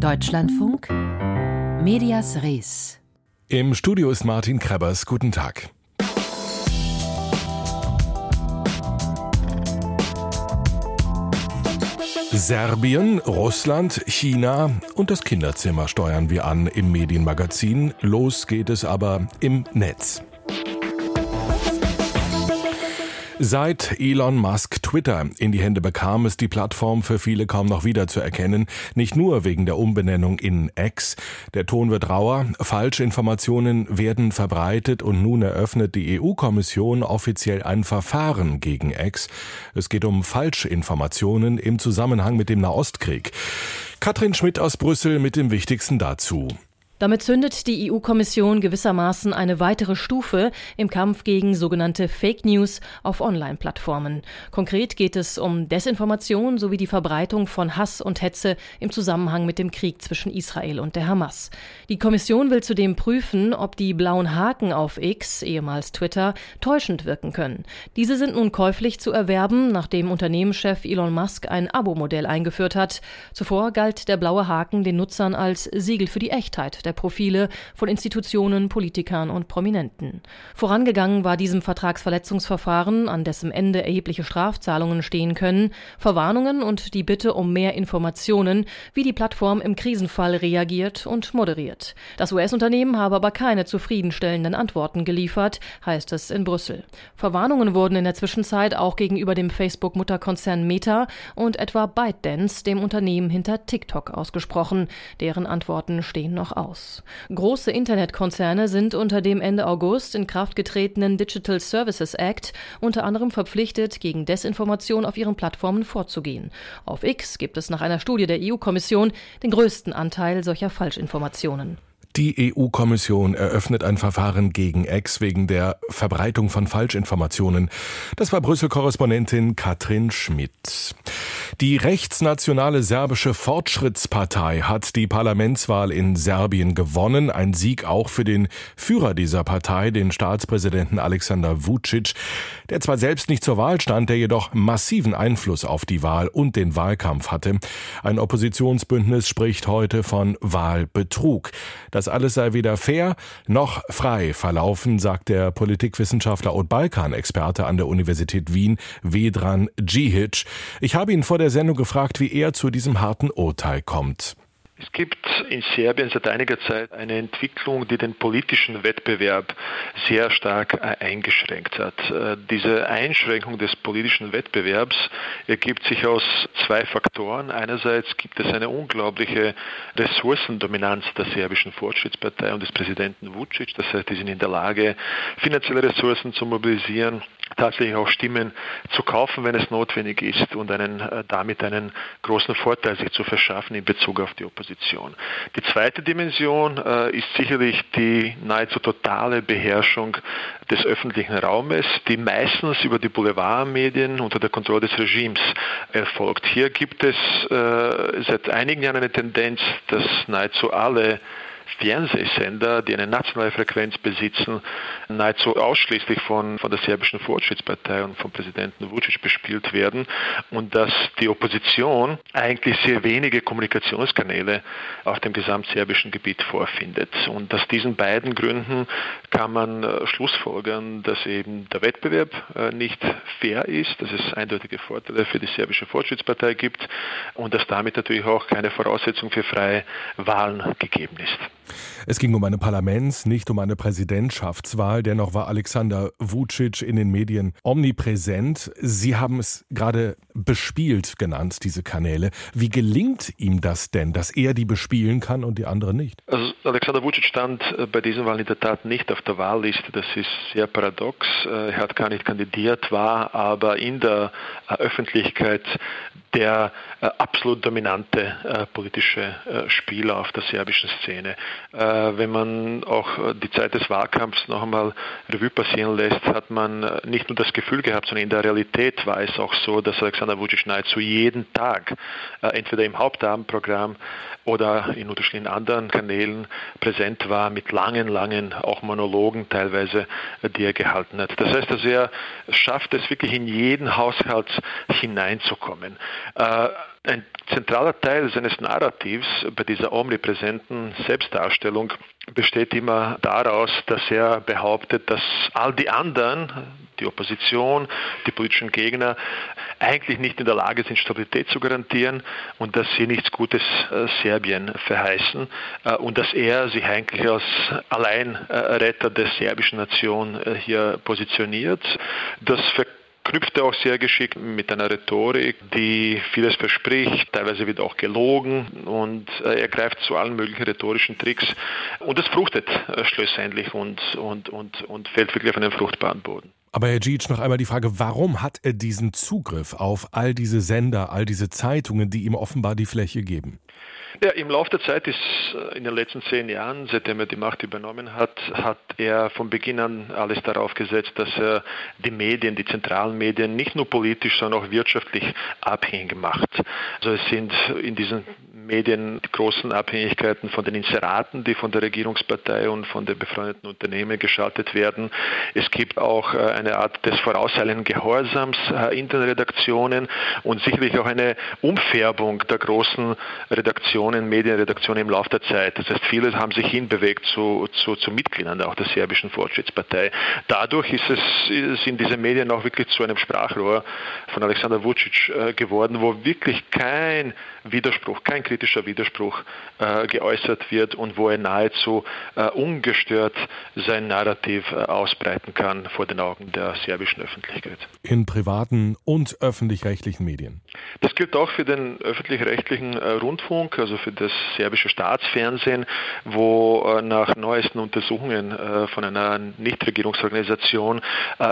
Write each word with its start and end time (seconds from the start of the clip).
Deutschlandfunk 0.00 0.88
Medias 1.82 2.42
Res. 2.42 2.98
Im 3.48 3.74
Studio 3.74 4.10
ist 4.10 4.24
Martin 4.24 4.58
Krebers. 4.58 5.04
Guten 5.04 5.30
Tag. 5.30 5.68
Serbien, 12.32 13.18
Russland, 13.18 14.02
China 14.06 14.70
und 14.94 15.10
das 15.10 15.20
Kinderzimmer 15.20 15.86
steuern 15.86 16.30
wir 16.30 16.46
an 16.46 16.66
im 16.66 16.90
Medienmagazin. 16.90 17.92
Los 18.00 18.46
geht 18.46 18.70
es 18.70 18.86
aber 18.86 19.28
im 19.40 19.64
Netz. 19.74 20.22
Seit 23.42 23.98
Elon 23.98 24.36
Musk 24.36 24.82
Twitter 24.82 25.24
in 25.38 25.50
die 25.50 25.62
Hände 25.62 25.80
bekam, 25.80 26.26
ist 26.26 26.42
die 26.42 26.46
Plattform 26.48 27.02
für 27.02 27.18
viele 27.18 27.46
kaum 27.46 27.68
noch 27.68 27.84
wiederzuerkennen. 27.84 28.66
Nicht 28.94 29.16
nur 29.16 29.44
wegen 29.44 29.64
der 29.64 29.78
Umbenennung 29.78 30.38
in 30.38 30.70
X. 30.76 31.16
Der 31.54 31.64
Ton 31.64 31.90
wird 31.90 32.10
rauer, 32.10 32.44
Falschinformationen 32.60 33.86
werden 33.88 34.32
verbreitet 34.32 35.02
und 35.02 35.22
nun 35.22 35.40
eröffnet 35.40 35.94
die 35.94 36.20
EU-Kommission 36.20 37.02
offiziell 37.02 37.62
ein 37.62 37.82
Verfahren 37.82 38.60
gegen 38.60 38.92
X. 38.92 39.28
Es 39.74 39.88
geht 39.88 40.04
um 40.04 40.22
Falschinformationen 40.22 41.56
im 41.56 41.78
Zusammenhang 41.78 42.36
mit 42.36 42.50
dem 42.50 42.60
Nahostkrieg. 42.60 43.32
Katrin 44.00 44.34
Schmidt 44.34 44.58
aus 44.58 44.76
Brüssel 44.76 45.18
mit 45.18 45.36
dem 45.36 45.50
Wichtigsten 45.50 45.98
dazu. 45.98 46.48
Damit 47.00 47.22
zündet 47.22 47.66
die 47.66 47.90
EU-Kommission 47.90 48.60
gewissermaßen 48.60 49.32
eine 49.32 49.58
weitere 49.58 49.96
Stufe 49.96 50.50
im 50.76 50.90
Kampf 50.90 51.24
gegen 51.24 51.54
sogenannte 51.54 52.08
Fake 52.08 52.44
News 52.44 52.82
auf 53.02 53.22
Online-Plattformen. 53.22 54.20
Konkret 54.50 54.96
geht 54.98 55.16
es 55.16 55.38
um 55.38 55.66
Desinformation 55.66 56.58
sowie 56.58 56.76
die 56.76 56.86
Verbreitung 56.86 57.46
von 57.46 57.78
Hass 57.78 58.02
und 58.02 58.20
Hetze 58.20 58.58
im 58.80 58.90
Zusammenhang 58.90 59.46
mit 59.46 59.58
dem 59.58 59.70
Krieg 59.70 60.02
zwischen 60.02 60.30
Israel 60.30 60.78
und 60.78 60.94
der 60.94 61.06
Hamas. 61.06 61.48
Die 61.88 61.98
Kommission 61.98 62.50
will 62.50 62.62
zudem 62.62 62.96
prüfen, 62.96 63.54
ob 63.54 63.76
die 63.76 63.94
blauen 63.94 64.34
Haken 64.34 64.74
auf 64.74 64.98
X, 65.00 65.40
ehemals 65.40 65.92
Twitter, 65.92 66.34
täuschend 66.60 67.06
wirken 67.06 67.32
können. 67.32 67.64
Diese 67.96 68.18
sind 68.18 68.34
nun 68.34 68.52
käuflich 68.52 69.00
zu 69.00 69.10
erwerben, 69.10 69.72
nachdem 69.72 70.10
Unternehmenschef 70.10 70.84
Elon 70.84 71.14
Musk 71.14 71.48
ein 71.50 71.70
Abo-Modell 71.70 72.26
eingeführt 72.26 72.76
hat. 72.76 73.00
Zuvor 73.32 73.70
galt 73.70 74.06
der 74.08 74.18
blaue 74.18 74.48
Haken 74.48 74.84
den 74.84 74.96
Nutzern 74.96 75.34
als 75.34 75.64
Siegel 75.64 76.06
für 76.06 76.18
die 76.18 76.28
Echtheit 76.28 76.89
der 76.90 76.94
Profile 76.94 77.48
von 77.76 77.88
Institutionen, 77.88 78.68
Politikern 78.68 79.30
und 79.30 79.46
Prominenten. 79.46 80.22
Vorangegangen 80.56 81.22
war 81.22 81.36
diesem 81.36 81.62
Vertragsverletzungsverfahren, 81.62 83.08
an 83.08 83.22
dessen 83.22 83.52
Ende 83.52 83.84
erhebliche 83.84 84.24
Strafzahlungen 84.24 85.04
stehen 85.04 85.34
können, 85.34 85.70
Verwarnungen 85.98 86.64
und 86.64 86.94
die 86.94 87.04
Bitte 87.04 87.34
um 87.34 87.52
mehr 87.52 87.74
Informationen, 87.74 88.66
wie 88.92 89.04
die 89.04 89.12
Plattform 89.12 89.60
im 89.60 89.76
Krisenfall 89.76 90.34
reagiert 90.34 91.06
und 91.06 91.32
moderiert. 91.32 91.94
Das 92.16 92.32
US-Unternehmen 92.32 92.96
habe 92.96 93.14
aber 93.14 93.30
keine 93.30 93.66
zufriedenstellenden 93.66 94.56
Antworten 94.56 95.04
geliefert, 95.04 95.60
heißt 95.86 96.12
es 96.12 96.32
in 96.32 96.42
Brüssel. 96.42 96.82
Verwarnungen 97.14 97.72
wurden 97.72 97.94
in 97.94 98.04
der 98.04 98.14
Zwischenzeit 98.14 98.74
auch 98.74 98.96
gegenüber 98.96 99.36
dem 99.36 99.50
Facebook-Mutterkonzern 99.50 100.66
Meta 100.66 101.06
und 101.36 101.56
etwa 101.60 101.86
ByteDance, 101.86 102.64
dem 102.64 102.82
Unternehmen 102.82 103.30
hinter 103.30 103.64
TikTok, 103.66 104.10
ausgesprochen. 104.10 104.88
Deren 105.20 105.46
Antworten 105.46 106.02
stehen 106.02 106.34
noch 106.34 106.56
aus 106.56 106.79
aus. 106.80 107.02
Große 107.34 107.70
Internetkonzerne 107.70 108.68
sind 108.68 108.94
unter 108.94 109.20
dem 109.20 109.40
Ende 109.40 109.66
August 109.66 110.14
in 110.14 110.26
Kraft 110.26 110.56
getretenen 110.56 111.16
Digital 111.16 111.60
Services 111.60 112.14
Act 112.14 112.52
unter 112.80 113.04
anderem 113.04 113.30
verpflichtet, 113.30 114.00
gegen 114.00 114.24
Desinformation 114.24 115.04
auf 115.04 115.16
ihren 115.16 115.34
Plattformen 115.34 115.84
vorzugehen. 115.84 116.50
Auf 116.84 117.04
X 117.04 117.38
gibt 117.38 117.56
es 117.56 117.70
nach 117.70 117.80
einer 117.80 118.00
Studie 118.00 118.26
der 118.26 118.38
EU-Kommission 118.40 119.12
den 119.42 119.50
größten 119.50 119.92
Anteil 119.92 120.42
solcher 120.44 120.70
Falschinformationen. 120.70 121.78
Die 122.16 122.52
EU-Kommission 122.56 123.34
eröffnet 123.34 123.84
ein 123.84 123.96
Verfahren 123.96 124.52
gegen 124.52 124.84
Ex 124.84 125.20
wegen 125.20 125.46
der 125.46 125.78
Verbreitung 125.90 126.50
von 126.50 126.66
Falschinformationen. 126.66 127.70
Das 128.16 128.32
war 128.32 128.40
Brüssel-Korrespondentin 128.40 129.54
Katrin 129.54 130.10
Schmidt. 130.10 130.96
Die 131.60 131.76
rechtsnationale 131.76 132.82
serbische 132.82 133.32
Fortschrittspartei 133.32 134.62
hat 134.62 134.96
die 134.96 135.06
Parlamentswahl 135.06 135.92
in 135.92 136.16
Serbien 136.16 136.74
gewonnen. 136.74 137.30
Ein 137.30 137.54
Sieg 137.54 137.84
auch 137.84 138.08
für 138.08 138.24
den 138.24 138.48
Führer 138.74 139.14
dieser 139.14 139.44
Partei, 139.44 139.92
den 139.92 140.10
Staatspräsidenten 140.10 140.98
Alexander 140.98 141.66
Vucic, 141.66 142.14
der 142.70 142.80
zwar 142.80 142.98
selbst 142.98 143.28
nicht 143.28 143.44
zur 143.44 143.56
Wahl 143.56 143.80
stand, 143.80 144.10
der 144.10 144.18
jedoch 144.18 144.52
massiven 144.52 145.14
Einfluss 145.14 145.64
auf 145.64 145.84
die 145.84 146.02
Wahl 146.02 146.26
und 146.26 146.56
den 146.56 146.74
Wahlkampf 146.74 147.28
hatte. 147.28 147.58
Ein 148.02 148.18
Oppositionsbündnis 148.18 149.28
spricht 149.28 149.68
heute 149.68 150.02
von 150.02 150.36
Wahlbetrug. 150.40 151.52
Das 151.90 151.99
alles 152.08 152.34
sei 152.34 152.52
weder 152.52 152.76
fair 152.76 153.16
noch 153.46 153.82
frei 153.90 154.34
verlaufen, 154.34 154.98
sagt 154.98 155.28
der 155.28 155.50
Politikwissenschaftler 155.50 156.54
und 156.54 156.68
Balkan-Experte 156.68 157.66
an 157.66 157.76
der 157.76 157.86
Universität 157.86 158.52
Wien, 158.54 158.78
Vedran 159.02 159.68
Djihic. 159.80 160.44
Ich 160.80 160.94
habe 160.94 161.12
ihn 161.12 161.22
vor 161.22 161.38
der 161.38 161.50
Sendung 161.50 161.76
gefragt, 161.76 162.20
wie 162.20 162.32
er 162.32 162.52
zu 162.52 162.70
diesem 162.70 163.00
harten 163.00 163.30
Urteil 163.30 163.82
kommt. 163.82 164.36
Es 164.80 164.90
gibt 164.92 165.26
in 165.50 165.62
Serbien 165.76 166.08
seit 166.08 166.26
einiger 166.26 166.58
Zeit 166.60 166.90
eine 166.92 167.18
Entwicklung, 167.18 167.86
die 167.86 167.98
den 167.98 168.14
politischen 168.14 168.82
Wettbewerb 168.82 169.54
sehr 170.08 170.30
stark 170.30 170.74
äh, 170.74 170.96
eingeschränkt 171.04 171.78
hat. 171.78 171.98
Äh, 172.10 172.36
diese 172.48 172.88
Einschränkung 172.88 173.58
des 173.58 173.76
politischen 173.76 174.32
Wettbewerbs 174.32 174.96
ergibt 175.46 175.84
sich 175.84 176.06
aus 176.06 176.22
zwei 176.66 176.86
Faktoren. 176.86 177.50
Einerseits 177.50 178.16
gibt 178.16 178.40
es 178.40 178.46
eine 178.46 178.70
unglaubliche 178.70 179.54
Ressourcendominanz 179.96 181.04
der 181.14 181.26
serbischen 181.26 181.72
Fortschrittspartei 181.72 182.54
und 182.54 182.62
des 182.62 182.72
Präsidenten 182.72 183.34
Vucic. 183.34 183.74
Das 183.74 183.92
heißt, 183.92 184.08
die 184.08 184.14
sind 184.14 184.28
in 184.28 184.38
der 184.38 184.48
Lage, 184.48 184.96
finanzielle 185.38 185.82
Ressourcen 185.82 186.32
zu 186.32 186.46
mobilisieren, 186.46 187.22
tatsächlich 187.56 187.94
auch 187.96 188.08
Stimmen 188.08 188.52
zu 188.92 189.02
kaufen, 189.02 189.44
wenn 189.44 189.54
es 189.54 189.70
notwendig 189.70 190.22
ist 190.22 190.54
und 190.56 190.70
einen, 190.70 191.00
äh, 191.00 191.24
damit 191.28 191.62
einen 191.62 191.92
großen 192.22 192.54
Vorteil 192.54 192.96
sich 192.96 193.10
zu 193.10 193.24
verschaffen 193.24 193.76
in 193.76 193.84
Bezug 193.84 194.20
auf 194.20 194.32
die 194.34 194.44
Opposition. 194.44 194.69
Die 195.56 195.62
zweite 195.72 196.02
Dimension 196.02 196.78
äh, 196.78 197.10
ist 197.10 197.26
sicherlich 197.36 197.80
die 197.96 198.36
nahezu 198.44 198.78
totale 198.78 199.42
Beherrschung 199.42 200.16
des 200.70 200.84
öffentlichen 200.84 201.36
Raumes, 201.36 201.86
die 202.08 202.16
meistens 202.16 202.82
über 202.84 202.98
die 202.98 203.08
Boulevardmedien 203.08 204.20
unter 204.20 204.38
der 204.38 204.50
Kontrolle 204.50 204.80
des 204.80 204.98
Regimes 204.98 205.40
erfolgt. 205.92 206.46
Hier 206.46 206.70
gibt 206.70 207.02
es 207.04 207.16
äh, 207.50 208.22
seit 208.22 208.48
einigen 208.48 208.82
Jahren 208.82 208.96
eine 208.96 209.10
Tendenz, 209.10 209.60
dass 209.88 210.04
nahezu 210.26 210.72
alle 210.72 211.20
Fernsehsender, 211.80 212.82
die 212.82 212.94
eine 212.94 213.06
nationale 213.06 213.50
Frequenz 213.50 213.96
besitzen, 213.98 214.60
nahezu 215.08 215.56
ausschließlich 215.56 216.20
von, 216.22 216.58
von 216.58 216.70
der 216.70 216.78
serbischen 216.80 217.20
Fortschrittspartei 217.20 218.04
und 218.04 218.16
vom 218.18 218.30
Präsidenten 218.30 218.90
Vucic 218.90 219.20
bespielt 219.22 219.72
werden 219.72 220.06
und 220.50 220.74
dass 220.74 220.92
die 221.20 221.28
Opposition 221.28 222.18
eigentlich 222.32 222.76
sehr 222.84 223.02
wenige 223.02 223.40
Kommunikationskanäle 223.40 224.62
auf 225.04 225.20
dem 225.20 225.32
gesamtserbischen 225.32 226.10
Gebiet 226.10 226.42
vorfindet. 226.42 227.10
Und 227.28 227.52
aus 227.54 227.66
diesen 227.68 227.96
beiden 227.96 228.34
Gründen 228.34 228.86
kann 229.30 229.52
man 229.52 229.82
äh, 229.82 230.06
schlussfolgern, 230.06 231.02
dass 231.02 231.24
eben 231.26 231.68
der 231.70 231.82
Wettbewerb 231.82 232.30
äh, 232.54 232.70
nicht 232.70 233.00
fair 233.40 233.66
ist, 233.66 234.00
dass 234.00 234.10
es 234.12 234.34
eindeutige 234.34 234.78
Vorteile 234.78 235.24
für 235.24 235.38
die 235.38 235.46
serbische 235.46 235.86
Fortschrittspartei 235.86 236.54
gibt 236.54 236.88
und 237.34 237.54
dass 237.54 237.66
damit 237.66 237.96
natürlich 237.96 238.24
auch 238.24 238.46
keine 238.46 238.70
Voraussetzung 238.70 239.30
für 239.30 239.42
freie 239.42 239.84
Wahlen 240.16 240.74
gegeben 240.78 241.16
ist. 241.18 241.38
Es 242.06 242.18
ging 242.18 242.34
um 242.34 242.44
eine 242.44 242.58
Parlaments-, 242.58 243.26
nicht 243.26 243.50
um 243.50 243.58
eine 243.58 243.76
Präsidentschaftswahl. 243.76 245.02
Dennoch 245.02 245.34
war 245.34 245.48
Alexander 245.48 246.10
Vucic 246.18 246.82
in 246.82 246.96
den 246.96 247.10
Medien 247.10 247.52
omnipräsent. 247.62 248.70
Sie 248.76 249.16
haben 249.16 249.38
es 249.38 249.64
gerade 249.70 250.16
bespielt 250.34 251.18
genannt, 251.18 251.58
diese 251.64 251.82
Kanäle. 251.82 252.30
Wie 252.54 252.68
gelingt 252.68 253.32
ihm 253.38 253.60
das 253.60 253.90
denn, 253.90 254.12
dass 254.12 254.30
er 254.30 254.54
die 254.54 254.64
bespielen 254.64 255.20
kann 255.20 255.44
und 255.44 255.58
die 255.58 255.66
anderen 255.66 255.96
nicht? 255.96 256.22
Also 256.26 256.52
Alexander 256.64 257.02
Vucic 257.02 257.24
stand 257.24 257.62
äh, 257.78 257.86
bei 257.86 258.00
diesen 258.00 258.24
Wahlen 258.24 258.40
in 258.40 258.46
der 258.46 258.60
Tat 258.60 258.84
nicht 258.84 259.10
auf 259.10 259.22
der 259.22 259.38
Wahlliste. 259.38 259.92
Das 259.92 260.06
ist 260.14 260.28
sehr 260.52 260.66
paradox. 260.66 261.26
Äh, 261.46 261.70
er 261.70 261.76
hat 261.76 261.96
gar 261.96 262.08
nicht 262.08 262.24
kandidiert, 262.24 262.90
war 262.92 263.34
aber 263.34 263.78
in 263.78 264.00
der 264.00 264.32
äh, 264.68 264.74
Öffentlichkeit 264.74 265.62
der 266.32 266.72
absolut 267.18 267.66
dominante 267.66 268.66
politische 268.72 269.34
Spieler 269.66 270.18
auf 270.18 270.30
der 270.30 270.44
serbischen 270.44 270.88
Szene. 271.02 271.34
Wenn 271.72 272.30
man 272.30 272.84
auch 272.84 273.34
die 273.34 273.50
Zeit 273.50 273.74
des 273.74 273.88
Wahlkampfs 273.88 274.48
noch 274.48 274.62
einmal 274.62 274.92
Revue 275.28 275.50
passieren 275.50 275.96
lässt, 275.96 276.24
hat 276.24 276.50
man 276.50 277.00
nicht 277.04 277.28
nur 277.28 277.36
das 277.36 277.52
Gefühl 277.52 277.82
gehabt, 277.82 278.06
sondern 278.06 278.24
in 278.24 278.28
der 278.28 278.42
Realität 278.42 279.06
war 279.06 279.20
es 279.20 279.38
auch 279.38 279.54
so, 279.54 279.80
dass 279.80 280.02
Alexander 280.02 280.38
Vucic 280.38 280.66
nahezu 280.66 280.98
jeden 280.98 281.52
Tag 281.52 281.94
entweder 282.40 282.84
im 282.84 282.98
Hauptabendprogramm 282.98 283.96
oder 284.44 284.94
in 284.96 285.08
unterschiedlichen 285.08 285.46
anderen 285.46 285.88
Kanälen 285.88 286.46
präsent 286.80 287.28
war 287.28 287.50
mit 287.50 287.70
langen, 287.72 288.08
langen 288.08 288.52
auch 288.52 288.82
Monologen 288.82 289.48
teilweise, 289.48 290.06
die 290.42 290.64
er 290.64 290.72
gehalten 290.72 291.20
hat. 291.20 291.38
Das 291.38 291.54
heißt, 291.54 291.70
dass 291.70 291.84
er 291.84 292.10
schafft 292.48 292.94
es 292.94 293.08
wirklich 293.10 293.32
in 293.32 293.46
jeden 293.46 293.96
Haushalt 293.96 294.50
hineinzukommen. 294.88 295.96
Äh, 296.34 296.68
ein 297.02 297.24
zentraler 297.54 297.98
Teil 298.00 298.30
seines 298.30 298.60
Narrativs 298.60 299.26
bei 299.54 299.64
dieser 299.64 299.92
omnipräsenten 299.92 300.94
Selbstdarstellung 301.06 301.92
besteht 302.34 302.74
immer 302.74 303.18
daraus, 303.22 303.70
dass 303.86 304.02
er 304.10 304.40
behauptet, 304.40 305.10
dass 305.10 305.22
all 305.52 305.72
die 305.72 305.88
anderen, 305.88 306.52
die 307.00 307.06
Opposition, 307.06 307.88
die 308.26 308.30
politischen 308.30 308.70
Gegner, 308.70 309.16
eigentlich 309.78 310.18
nicht 310.18 310.38
in 310.38 310.46
der 310.46 310.54
Lage 310.54 310.84
sind, 310.84 310.98
Stabilität 310.98 311.48
zu 311.48 311.60
garantieren 311.60 312.22
und 312.58 312.76
dass 312.76 312.86
sie 312.96 313.06
nichts 313.06 313.30
Gutes 313.30 313.62
äh, 313.90 314.06
Serbien 314.22 314.72
verheißen 314.86 315.48
äh, 315.84 315.94
und 315.96 316.18
dass 316.18 316.32
er 316.34 316.68
sich 316.68 316.84
eigentlich 316.84 317.28
als 317.28 317.42
Alleinretter 317.88 319.10
der 319.10 319.28
serbischen 319.38 319.78
Nation 319.78 320.40
äh, 320.42 320.54
hier 320.54 320.98
positioniert. 321.04 321.82
Das 322.42 322.60
knüpft 323.24 323.56
er 323.56 323.64
auch 323.64 323.74
sehr 323.74 323.98
geschickt 323.98 324.36
mit 324.36 324.72
einer 324.72 324.90
Rhetorik, 324.90 325.56
die 325.74 326.20
vieles 326.32 326.54
verspricht, 326.56 327.32
teilweise 327.32 327.66
wird 327.66 327.80
auch 327.80 327.96
gelogen 327.96 328.66
und 328.84 329.28
er 329.44 329.68
greift 329.68 330.00
zu 330.00 330.16
allen 330.16 330.36
möglichen 330.36 330.62
rhetorischen 330.62 331.18
Tricks 331.18 331.46
und 332.00 332.18
es 332.18 332.26
fruchtet 332.28 332.68
schlussendlich 333.04 333.74
und, 333.74 334.00
und, 334.16 334.48
und, 334.48 334.82
und 334.82 335.08
fällt 335.08 335.34
wirklich 335.34 335.50
auf 335.50 335.56
einen 335.56 335.72
fruchtbaren 335.72 336.20
Boden. 336.20 336.52
Aber 336.72 336.88
Herr 336.88 337.00
Gic, 337.00 337.28
noch 337.28 337.40
einmal 337.40 337.58
die 337.58 337.64
Frage, 337.64 337.98
warum 337.98 338.42
hat 338.42 338.60
er 338.62 338.72
diesen 338.72 339.12
Zugriff 339.12 339.74
auf 339.74 340.08
all 340.12 340.34
diese 340.34 340.60
Sender, 340.60 341.10
all 341.10 341.24
diese 341.24 341.50
Zeitungen, 341.50 342.10
die 342.10 342.24
ihm 342.24 342.36
offenbar 342.36 342.76
die 342.76 342.86
Fläche 342.86 343.22
geben? 343.22 343.58
Ja, 344.22 344.30
im 344.30 344.50
Laufe 344.50 344.70
der 344.70 344.80
Zeit 344.80 345.06
ist 345.06 345.18
äh, 345.54 345.78
in 345.78 345.84
den 345.84 345.94
letzten 345.94 346.20
zehn 346.22 346.48
Jahren, 346.48 346.88
seitdem 346.90 347.20
er 347.20 347.26
die 347.26 347.36
Macht 347.36 347.62
übernommen 347.62 348.14
hat, 348.14 348.36
hat 348.52 348.78
er 348.96 349.30
von 349.30 349.50
Beginn 349.50 349.78
an 349.78 350.10
alles 350.10 350.42
darauf 350.42 350.74
gesetzt, 350.74 351.12
dass 351.14 351.28
er 351.38 351.62
die 351.98 352.10
Medien, 352.10 352.56
die 352.56 352.64
zentralen 352.64 353.16
Medien 353.16 353.54
nicht 353.54 353.76
nur 353.76 353.88
politisch, 353.88 354.38
sondern 354.38 354.62
auch 354.62 354.70
wirtschaftlich 354.70 355.24
abhängig 355.60 356.16
macht. 356.16 356.50
Also 357.00 357.12
es 357.12 357.24
sind 357.28 357.52
in 357.82 357.94
diesen 357.94 358.24
Medien 358.52 359.20
die 359.24 359.32
großen 359.32 359.72
Abhängigkeiten 359.72 360.48
von 360.50 360.64
den 360.64 360.74
Inseraten, 360.74 361.44
die 361.44 361.54
von 361.54 361.70
der 361.70 361.82
Regierungspartei 361.82 362.68
und 362.68 362.86
von 362.86 363.06
den 363.06 363.18
befreundeten 363.18 363.68
Unternehmen 363.68 364.18
geschaltet 364.18 364.74
werden. 364.74 365.10
Es 365.54 365.70
gibt 365.70 365.98
auch 365.98 366.34
äh, 366.34 366.38
eine 366.38 366.76
Art 366.78 367.04
des 367.04 367.18
vorauseilenden 367.20 367.84
Gehorsams 367.84 368.56
äh, 368.72 368.98
in 368.98 369.08
den 369.08 369.22
Redaktionen 369.22 370.08
und 370.42 370.62
sicherlich 370.62 370.98
auch 370.98 371.06
eine 371.06 371.36
Umfärbung 371.62 372.38
der 372.48 372.58
großen 372.58 373.16
Redaktionen, 373.50 373.99
Medienredaktionen 374.08 375.02
im 375.02 375.10
Laufe 375.10 375.28
der 375.30 375.42
Zeit. 375.42 375.78
Das 375.78 375.88
heißt, 375.88 376.04
viele 376.06 376.32
haben 376.32 376.52
sich 376.52 376.66
hinbewegt 376.66 377.24
zu, 377.26 377.68
zu, 377.72 377.96
zu 377.96 378.10
Mitgliedern 378.10 378.60
auch 378.62 378.74
der 378.74 378.86
serbischen 378.86 379.30
Fortschrittspartei. 379.30 380.10
Dadurch 380.48 380.92
ist 380.92 381.08
es, 381.10 381.84
sind 381.84 382.00
diese 382.00 382.16
Medien 382.16 382.50
auch 382.50 382.64
wirklich 382.64 382.88
zu 382.88 383.02
einem 383.02 383.16
Sprachrohr 383.16 383.84
von 384.32 384.42
Alexander 384.42 384.82
Vucic 384.82 385.28
äh, 385.28 385.52
geworden, 385.52 386.00
wo 386.00 386.24
wirklich 386.24 386.70
kein 386.70 387.34
Widerspruch, 387.64 388.24
kein 388.24 388.42
kritischer 388.42 388.86
Widerspruch 388.86 389.42
äh, 389.78 390.06
geäußert 390.06 390.70
wird 390.70 390.94
und 390.94 391.16
wo 391.16 391.28
er 391.28 391.38
nahezu 391.38 392.04
äh, 392.36 392.48
ungestört 392.48 393.36
sein 393.76 394.08
Narrativ 394.08 394.70
äh, 394.72 394.76
ausbreiten 394.76 395.54
kann 395.54 395.86
vor 395.96 396.06
den 396.06 396.20
Augen 396.20 396.52
der 396.52 396.74
serbischen 396.86 397.22
Öffentlichkeit. 397.22 397.78
In 398.02 398.26
privaten 398.26 398.96
und 399.04 399.36
öffentlich-rechtlichen 399.40 400.24
Medien. 400.24 400.60
Das 401.00 401.14
gilt 401.14 401.36
auch 401.36 401.50
für 401.50 401.64
den 401.64 402.00
öffentlich-rechtlichen 402.00 402.94
äh, 402.94 403.10
Rundfunk, 403.12 403.78
also 403.78 403.89
für 403.98 404.12
das 404.12 404.30
serbische 404.56 404.88
Staatsfernsehen, 404.88 405.86
wo 406.24 406.82
äh, 406.98 407.02
nach 407.02 407.36
neuesten 407.36 407.78
Untersuchungen 407.78 408.52
äh, 408.52 408.86
von 408.88 409.04
einer 409.04 409.38
Nichtregierungsorganisation 409.38 411.00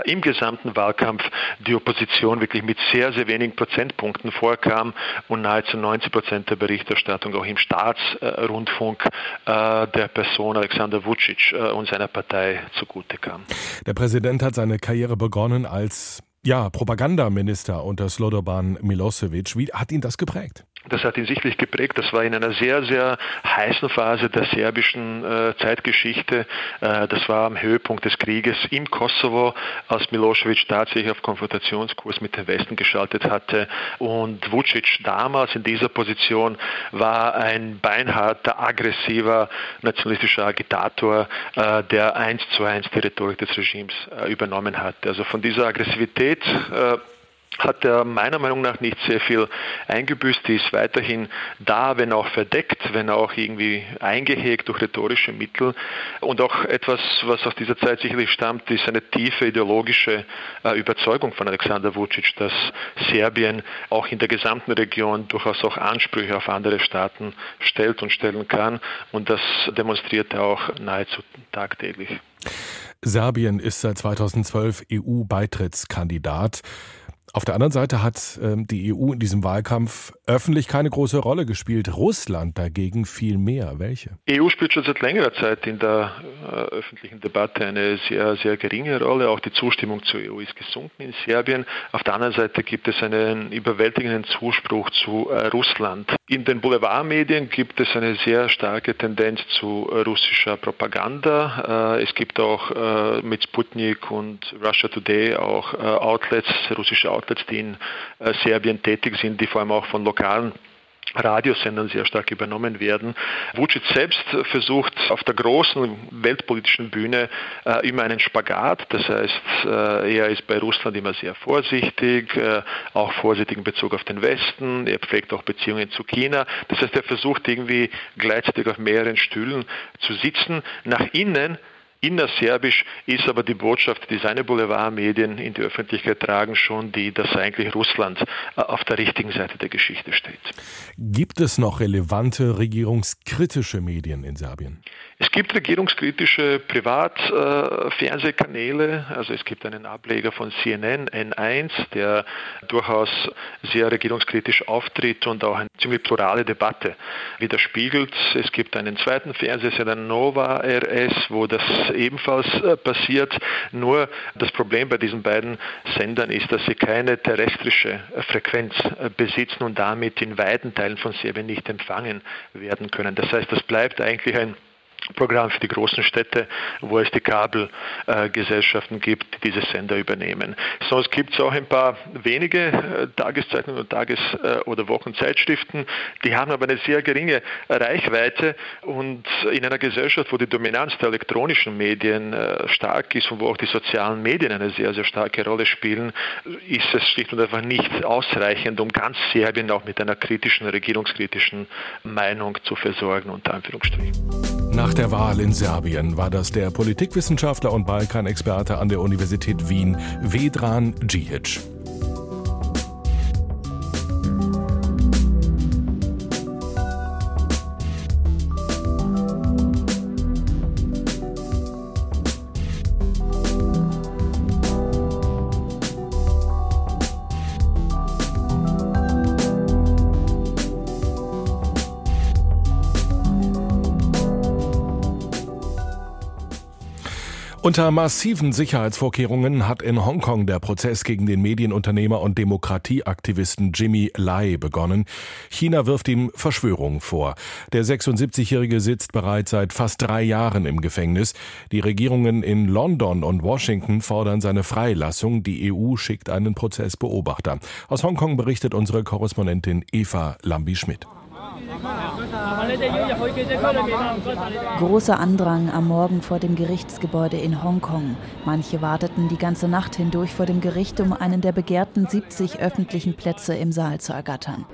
im 0.05 0.21
gesamten 0.21 0.75
Wahlkampf 0.75 1.23
die 1.59 1.75
Opposition 1.75 2.41
wirklich 2.41 2.63
mit 2.63 2.77
sehr, 2.91 3.11
sehr 3.13 3.27
wenigen 3.27 3.55
Prozentpunkten 3.55 4.31
vorkam 4.31 4.93
und 5.27 5.41
nahezu 5.41 5.77
90 5.77 6.11
Prozent 6.11 6.49
der 6.49 6.55
Berichterstattung 6.55 7.35
auch 7.35 7.45
im 7.45 7.57
Staatsrundfunk 7.57 9.03
der 9.47 10.07
Person 10.13 10.57
Alexander 10.57 11.03
Vucic 11.05 11.53
und 11.73 11.87
seiner 11.87 12.07
Partei 12.07 12.61
zugute 12.77 13.17
kam. 13.17 13.45
Der 13.85 13.93
Präsident 13.93 14.43
hat 14.43 14.55
seine 14.55 14.77
Karriere 14.77 15.17
begonnen 15.17 15.65
als 15.65 16.21
ja, 16.45 16.69
Propagandaminister 16.69 17.83
unter 17.83 18.09
Slobodan 18.09 18.77
Milosevic. 18.81 19.57
Wie 19.57 19.67
hat 19.73 19.91
ihn 19.91 20.01
das 20.01 20.17
geprägt? 20.17 20.65
Das 20.89 21.03
hat 21.03 21.17
ihn 21.17 21.25
sichtlich 21.25 21.57
geprägt. 21.57 21.97
Das 21.97 22.11
war 22.13 22.23
in 22.23 22.35
einer 22.35 22.51
sehr, 22.53 22.83
sehr 22.83 23.17
heißen 23.45 23.89
Phase 23.89 24.29
der 24.29 24.45
serbischen 24.45 25.23
äh, 25.23 25.55
Zeitgeschichte. 25.57 26.45
Äh, 26.81 27.07
das 27.07 27.27
war 27.29 27.45
am 27.45 27.61
Höhepunkt 27.61 28.05
des 28.05 28.17
Krieges 28.17 28.57
im 28.71 28.89
Kosovo, 28.89 29.53
als 29.87 30.11
Milosevic 30.11 30.67
tatsächlich 30.67 31.11
auf 31.11 31.21
Konfrontationskurs 31.21 32.21
mit 32.21 32.35
dem 32.35 32.47
Westen 32.47 32.75
geschaltet 32.75 33.25
hatte. 33.25 33.67
Und 33.99 34.51
Vucic 34.51 34.99
damals 35.03 35.55
in 35.55 35.63
dieser 35.63 35.89
Position 35.89 36.57
war 36.91 37.35
ein 37.35 37.79
beinharter, 37.79 38.59
aggressiver, 38.59 39.49
nationalistischer 39.81 40.45
Agitator, 40.45 41.27
äh, 41.55 41.83
der 41.83 42.15
eins 42.15 42.41
zu 42.55 42.63
eins 42.63 42.87
die 42.93 42.99
Rhetorik 42.99 43.37
des 43.37 43.55
Regimes 43.57 43.93
äh, 44.19 44.31
übernommen 44.31 44.81
hat. 44.81 44.95
Also 45.05 45.23
von 45.23 45.41
dieser 45.41 45.67
Aggressivität 45.67 46.43
äh, 46.45 46.97
hat 47.57 47.83
er 47.83 48.05
meiner 48.05 48.39
Meinung 48.39 48.61
nach 48.61 48.79
nicht 48.79 48.97
sehr 49.07 49.19
viel 49.19 49.47
eingebüßt. 49.87 50.47
Die 50.47 50.55
ist 50.55 50.71
weiterhin 50.71 51.27
da, 51.59 51.97
wenn 51.97 52.13
auch 52.13 52.27
verdeckt, 52.27 52.93
wenn 52.93 53.09
auch 53.09 53.33
irgendwie 53.35 53.83
eingehegt 53.99 54.67
durch 54.69 54.81
rhetorische 54.81 55.33
Mittel. 55.33 55.73
Und 56.21 56.41
auch 56.41 56.63
etwas, 56.65 56.99
was 57.23 57.45
aus 57.45 57.55
dieser 57.55 57.77
Zeit 57.77 57.99
sicherlich 58.01 58.31
stammt, 58.31 58.69
ist 58.71 58.87
eine 58.87 59.01
tiefe 59.01 59.47
ideologische 59.47 60.25
äh, 60.63 60.77
Überzeugung 60.79 61.33
von 61.33 61.47
Alexander 61.47 61.95
Vucic, 61.95 62.33
dass 62.37 62.53
Serbien 63.11 63.63
auch 63.89 64.07
in 64.07 64.19
der 64.19 64.27
gesamten 64.27 64.71
Region 64.71 65.27
durchaus 65.27 65.63
auch 65.63 65.77
Ansprüche 65.77 66.37
auf 66.37 66.47
andere 66.47 66.79
Staaten 66.79 67.33
stellt 67.59 68.01
und 68.01 68.11
stellen 68.11 68.47
kann. 68.47 68.79
Und 69.11 69.29
das 69.29 69.41
demonstriert 69.75 70.33
er 70.33 70.43
auch 70.43 70.79
nahezu 70.79 71.21
tagtäglich. 71.51 72.09
Serbien 73.01 73.59
ist 73.59 73.81
seit 73.81 73.97
2012 73.97 74.83
EU-Beitrittskandidat. 74.91 76.61
Auf 77.33 77.45
der 77.45 77.53
anderen 77.55 77.71
Seite 77.71 78.01
hat 78.01 78.39
ähm, 78.41 78.65
die 78.65 78.93
EU 78.93 79.13
in 79.13 79.19
diesem 79.19 79.43
Wahlkampf 79.43 80.13
öffentlich 80.25 80.67
keine 80.67 80.89
große 80.89 81.17
Rolle 81.17 81.45
gespielt. 81.45 81.95
Russland 81.95 82.57
dagegen 82.57 83.05
viel 83.05 83.37
mehr. 83.37 83.75
Welche? 83.77 84.17
Die 84.27 84.41
EU 84.41 84.49
spielt 84.49 84.73
schon 84.73 84.83
seit 84.83 84.99
längerer 85.01 85.33
Zeit 85.33 85.67
in 85.67 85.79
der 85.79 86.11
äh, 86.43 86.55
öffentlichen 86.75 87.19
Debatte 87.19 87.65
eine 87.65 87.97
sehr, 88.09 88.35
sehr 88.37 88.57
geringe 88.57 88.99
Rolle. 89.01 89.29
Auch 89.29 89.39
die 89.39 89.51
Zustimmung 89.51 90.03
zur 90.03 90.21
EU 90.21 90.39
ist 90.39 90.55
gesunken 90.55 91.03
in 91.03 91.13
Serbien. 91.25 91.65
Auf 91.91 92.03
der 92.03 92.15
anderen 92.15 92.33
Seite 92.33 92.63
gibt 92.63 92.87
es 92.87 93.01
einen 93.03 93.51
überwältigenden 93.51 94.23
Zuspruch 94.23 94.89
zu 94.89 95.29
äh, 95.29 95.47
Russland. 95.47 96.15
In 96.31 96.45
den 96.45 96.61
Boulevardmedien 96.61 97.49
gibt 97.49 97.79
es 97.79 97.95
eine 97.95 98.13
sehr 98.13 98.49
starke 98.49 98.95
Tendenz 98.95 99.41
zu 99.47 99.89
äh, 99.91 100.01
russischer 100.01 100.57
Propaganda. 100.57 101.95
Äh, 101.97 102.03
es 102.03 102.13
gibt 102.13 102.39
auch 102.39 102.69
äh, 102.69 103.23
mit 103.23 103.41
Sputnik 103.41 104.11
und 104.11 104.53
Russia 104.63 104.89
Today 104.89 105.33
auch 105.33 105.73
Outlets, 105.73 106.47
russische 106.77 107.09
Outlets, 107.09 107.43
die 107.47 107.61
in 107.61 107.77
Serbien 108.43 108.79
tätig 108.83 109.17
sind, 109.17 109.41
die 109.41 109.47
vor 109.47 109.61
allem 109.61 109.71
auch 109.71 109.87
von 109.87 110.03
lokalen 110.03 110.51
Radiosendern 111.15 111.89
sehr 111.89 112.05
stark 112.05 112.31
übernommen 112.31 112.79
werden. 112.79 113.15
Vucic 113.55 113.83
selbst 113.93 114.23
versucht 114.51 114.93
auf 115.09 115.23
der 115.23 115.33
großen 115.33 115.97
weltpolitischen 116.11 116.89
Bühne 116.89 117.29
äh, 117.65 117.87
immer 117.87 118.03
einen 118.03 118.19
Spagat. 118.19 118.85
Das 118.89 119.07
heißt, 119.07 119.41
äh, 119.65 120.17
er 120.17 120.27
ist 120.27 120.45
bei 120.47 120.59
Russland 120.59 120.95
immer 120.97 121.13
sehr 121.13 121.35
vorsichtig, 121.35 122.35
äh, 122.35 122.61
auch 122.93 123.11
vorsichtig 123.13 123.57
in 123.57 123.63
Bezug 123.63 123.93
auf 123.93 124.03
den 124.03 124.21
Westen. 124.21 124.87
Er 124.87 124.99
pflegt 124.99 125.33
auch 125.33 125.43
Beziehungen 125.43 125.89
zu 125.91 126.03
China. 126.03 126.45
Das 126.67 126.81
heißt, 126.81 126.95
er 126.95 127.03
versucht 127.03 127.47
irgendwie 127.47 127.89
gleichzeitig 128.17 128.67
auf 128.67 128.77
mehreren 128.77 129.17
Stühlen 129.17 129.65
zu 129.99 130.13
sitzen. 130.13 130.61
Nach 130.83 131.07
innen 131.13 131.57
Innerserbisch 132.01 132.85
ist 133.07 133.27
aber 133.27 133.43
die 133.43 133.55
Botschaft, 133.55 134.09
die 134.09 134.19
seine 134.19 134.45
Boulevardmedien 134.45 135.37
in 135.37 135.53
die 135.53 135.59
Öffentlichkeit 135.61 136.21
tragen, 136.21 136.55
schon 136.55 136.93
die, 136.93 137.13
dass 137.13 137.35
eigentlich 137.35 137.75
Russland 137.75 138.23
äh, 138.55 138.61
auf 138.61 138.85
der 138.85 138.97
richtigen 138.97 139.31
Seite 139.31 139.57
der 139.57 139.67
Geschichte 139.67 140.13
steht. 140.13 140.39
Gibt 140.97 141.41
es 141.41 141.57
noch 141.57 141.81
relevante 141.81 142.57
regierungskritische 142.57 143.81
Medien 143.81 144.23
in 144.23 144.37
Serbien? 144.37 144.81
Es 145.17 145.29
gibt 145.31 145.53
regierungskritische 145.53 146.61
Privatfernsehkanäle, 146.65 149.05
äh, 149.09 149.13
also 149.13 149.33
es 149.33 149.43
gibt 149.43 149.65
einen 149.65 149.85
Ableger 149.85 150.31
von 150.31 150.53
CNN, 150.63 151.09
N1, 151.09 151.69
der 151.93 152.23
durchaus 152.69 153.09
sehr 153.73 153.91
regierungskritisch 153.91 154.65
auftritt 154.69 155.27
und 155.27 155.43
auch 155.43 155.57
eine 155.57 155.67
ziemlich 155.79 156.01
plurale 156.03 156.45
Debatte 156.45 156.95
widerspiegelt. 157.39 158.13
Es 158.35 158.49
gibt 158.53 158.77
einen 158.77 158.95
zweiten 158.95 159.33
Fernsehsender 159.33 159.95
Nova 159.95 160.61
RS, 160.61 161.25
wo 161.27 161.45
das 161.47 161.88
ebenfalls 161.89 162.47
äh, 162.61 162.77
passiert. 162.77 163.37
Nur 163.71 164.09
das 164.35 164.51
Problem 164.51 164.89
bei 164.89 164.97
diesen 164.97 165.21
beiden 165.21 165.57
Sendern 165.97 166.29
ist, 166.31 166.51
dass 166.51 166.65
sie 166.65 166.75
keine 166.75 167.21
terrestrische 167.21 167.99
Frequenz 168.27 168.73
äh, 168.99 169.09
besitzen 169.15 169.63
und 169.63 169.77
damit 169.77 170.21
in 170.21 170.37
weiten 170.37 170.73
Teilen 170.73 170.97
von 170.97 171.13
Serbien 171.13 171.45
nicht 171.45 171.67
empfangen 171.69 172.21
werden 172.53 172.91
können. 172.91 173.15
Das 173.15 173.31
heißt, 173.31 173.51
das 173.51 173.63
bleibt 173.63 174.01
eigentlich 174.01 174.35
ein 174.35 174.55
Programm 175.15 175.49
für 175.49 175.59
die 175.59 175.67
großen 175.67 176.03
Städte, 176.03 176.47
wo 176.81 176.99
es 176.99 177.09
die 177.11 177.19
Kabelgesellschaften 177.19 178.99
gibt, 178.99 179.25
die 179.35 179.51
diese 179.51 179.65
Sender 179.67 179.97
übernehmen. 179.97 180.55
Sonst 180.89 181.11
gibt 181.11 181.33
es 181.33 181.39
auch 181.39 181.51
ein 181.51 181.65
paar 181.65 181.97
wenige 182.13 182.67
äh, 182.67 183.07
Tageszeitungen 183.15 183.81
und 183.81 183.89
Tages- 183.89 184.19
äh, 184.43 184.59
oder 184.65 184.87
Wochenzeitschriften, 184.87 185.85
die 186.23 186.35
haben 186.35 186.51
aber 186.51 186.67
eine 186.67 186.77
sehr 186.85 187.01
geringe 187.01 187.41
Reichweite 187.69 188.55
und 188.81 189.25
in 189.51 189.65
einer 189.65 189.77
Gesellschaft, 189.77 190.31
wo 190.31 190.37
die 190.37 190.47
Dominanz 190.47 190.97
der 190.99 191.09
elektronischen 191.09 191.77
Medien 191.77 192.33
äh, 192.33 192.67
stark 192.69 193.13
ist 193.15 193.31
und 193.31 193.39
wo 193.39 193.47
auch 193.47 193.57
die 193.57 193.65
sozialen 193.65 194.21
Medien 194.21 194.51
eine 194.51 194.69
sehr, 194.71 194.93
sehr 194.93 195.03
starke 195.03 195.43
Rolle 195.43 195.65
spielen, 195.65 196.13
ist 196.67 196.93
es 196.93 197.03
schlicht 197.09 197.33
und 197.33 197.39
einfach 197.39 197.61
nicht 197.61 198.03
ausreichend, 198.03 198.79
um 198.79 198.89
ganz 198.89 199.17
Serbien 199.33 199.71
auch 199.71 199.85
mit 199.85 199.99
einer 199.99 200.15
kritischen, 200.15 200.67
regierungskritischen 200.67 201.67
Meinung 202.03 202.57
zu 202.63 202.75
versorgen, 202.75 203.29
unter 203.29 203.53
Anführungsstrichen. 203.53 204.58
Nach 204.79 204.93
der 204.93 205.11
Wahl 205.11 205.41
in 205.41 205.51
Serbien 205.51 206.15
war 206.15 206.29
das 206.29 206.53
der 206.53 206.71
Politikwissenschaftler 206.71 207.73
und 207.73 207.85
Balkanexperte 207.85 208.77
an 208.77 208.87
der 208.87 209.01
Universität 209.01 209.67
Wien, 209.67 209.97
Vedran 210.21 210.95
Djihic. 211.01 211.59
Unter 237.69 237.91
massiven 237.91 238.51
Sicherheitsvorkehrungen 238.51 239.67
hat 239.67 239.83
in 239.83 240.03
Hongkong 240.03 240.47
der 240.47 240.57
Prozess 240.59 241.03
gegen 241.03 241.27
den 241.27 241.39
Medienunternehmer 241.43 242.19
und 242.19 242.35
Demokratieaktivisten 242.39 243.73
Jimmy 243.73 244.11
Lai 244.17 244.57
begonnen. 244.57 245.05
China 245.51 245.85
wirft 245.85 246.07
ihm 246.07 246.31
Verschwörungen 246.33 246.99
vor. 246.99 247.35
Der 247.71 247.85
76-Jährige 247.85 248.81
sitzt 248.81 249.11
bereits 249.11 249.51
seit 249.51 249.71
fast 249.71 250.01
drei 250.01 250.23
Jahren 250.23 250.65
im 250.65 250.81
Gefängnis. 250.81 251.35
Die 251.71 251.79
Regierungen 251.79 252.41
in 252.41 252.67
London 252.67 253.23
und 253.23 253.43
Washington 253.43 254.01
fordern 254.01 254.41
seine 254.41 254.63
Freilassung. 254.63 255.43
Die 255.43 255.71
EU 255.71 255.95
schickt 255.95 256.31
einen 256.31 256.55
Prozessbeobachter. 256.55 257.59
Aus 257.87 258.03
Hongkong 258.03 258.35
berichtet 258.35 258.73
unsere 258.73 259.03
Korrespondentin 259.03 259.85
Eva 259.91 260.37
Lambi-Schmidt. 260.41 261.05
Großer 264.77 265.19
Andrang 265.19 265.71
am 265.71 265.87
Morgen 265.87 266.21
vor 266.21 266.39
dem 266.39 266.55
Gerichtsgebäude 266.55 267.37
in 267.37 267.63
Hongkong. 267.63 268.15
Manche 268.45 268.81
warteten 268.81 269.27
die 269.27 269.37
ganze 269.37 269.67
Nacht 269.67 269.95
hindurch 269.95 270.31
vor 270.33 270.45
dem 270.45 270.61
Gericht, 270.61 270.99
um 270.99 271.13
einen 271.13 271.41
der 271.41 271.51
begehrten 271.51 272.07
70 272.07 272.59
öffentlichen 272.59 273.15
Plätze 273.15 273.55
im 273.55 273.71
Saal 273.71 273.99
zu 273.99 274.13
ergattern. 274.13 274.65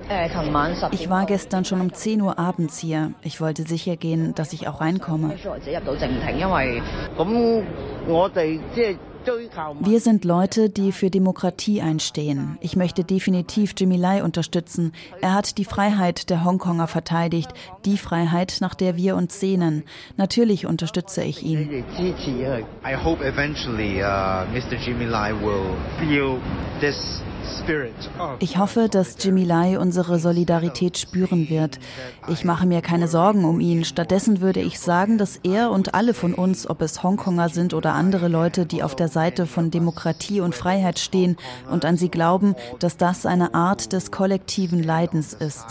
Ich 0.92 1.08
war 1.08 1.24
gestern 1.26 1.64
schon 1.64 1.80
um 1.80 1.92
10 1.92 2.20
Uhr 2.20 2.38
abends 2.38 2.78
hier. 2.78 3.12
Ich 3.22 3.40
wollte 3.40 3.62
sicher 3.62 3.96
gehen, 3.96 4.34
dass 4.34 4.52
ich 4.52 4.68
auch 4.68 4.80
reinkomme. 4.80 5.34
Wir 9.80 10.00
sind 10.00 10.24
Leute, 10.24 10.70
die 10.70 10.92
für 10.92 11.10
Demokratie 11.10 11.82
einstehen. 11.82 12.58
Ich 12.60 12.76
möchte 12.76 13.04
definitiv 13.04 13.74
Jimmy 13.76 13.96
Lai 13.96 14.22
unterstützen. 14.22 14.92
Er 15.20 15.34
hat 15.34 15.58
die 15.58 15.64
Freiheit 15.64 16.30
der 16.30 16.44
Hongkonger 16.44 16.86
verteidigt, 16.86 17.50
die 17.84 17.98
Freiheit, 17.98 18.58
nach 18.60 18.74
der 18.74 18.96
wir 18.96 19.16
uns 19.16 19.40
sehnen. 19.40 19.84
Natürlich 20.16 20.66
unterstütze 20.66 21.24
ich 21.24 21.42
ihn. 21.42 21.84
I 22.84 22.94
hope 22.94 23.24
eventually 23.24 24.02
uh, 24.02 24.46
Mr. 24.52 24.76
Jimmy 24.76 25.06
Lai 25.06 25.32
will 25.32 25.76
feel 25.98 26.40
this 26.80 27.22
ich 28.38 28.58
hoffe, 28.58 28.88
dass 28.88 29.16
Jimmy 29.18 29.44
Lai 29.44 29.78
unsere 29.78 30.18
Solidarität 30.18 30.98
spüren 30.98 31.48
wird. 31.48 31.78
Ich 32.28 32.44
mache 32.44 32.66
mir 32.66 32.80
keine 32.80 33.08
Sorgen 33.08 33.44
um 33.44 33.60
ihn. 33.60 33.84
Stattdessen 33.84 34.40
würde 34.40 34.60
ich 34.60 34.78
sagen, 34.78 35.18
dass 35.18 35.36
er 35.42 35.70
und 35.70 35.94
alle 35.94 36.14
von 36.14 36.34
uns, 36.34 36.68
ob 36.68 36.82
es 36.82 37.02
Hongkonger 37.02 37.48
sind 37.48 37.74
oder 37.74 37.94
andere 37.94 38.28
Leute, 38.28 38.66
die 38.66 38.82
auf 38.82 38.94
der 38.94 39.08
Seite 39.08 39.46
von 39.46 39.70
Demokratie 39.70 40.40
und 40.40 40.54
Freiheit 40.54 40.98
stehen 40.98 41.36
und 41.70 41.84
an 41.84 41.96
sie 41.96 42.08
glauben, 42.08 42.54
dass 42.78 42.96
das 42.96 43.26
eine 43.26 43.54
Art 43.54 43.92
des 43.92 44.10
kollektiven 44.10 44.82
Leidens 44.82 45.32
ist. 45.32 45.64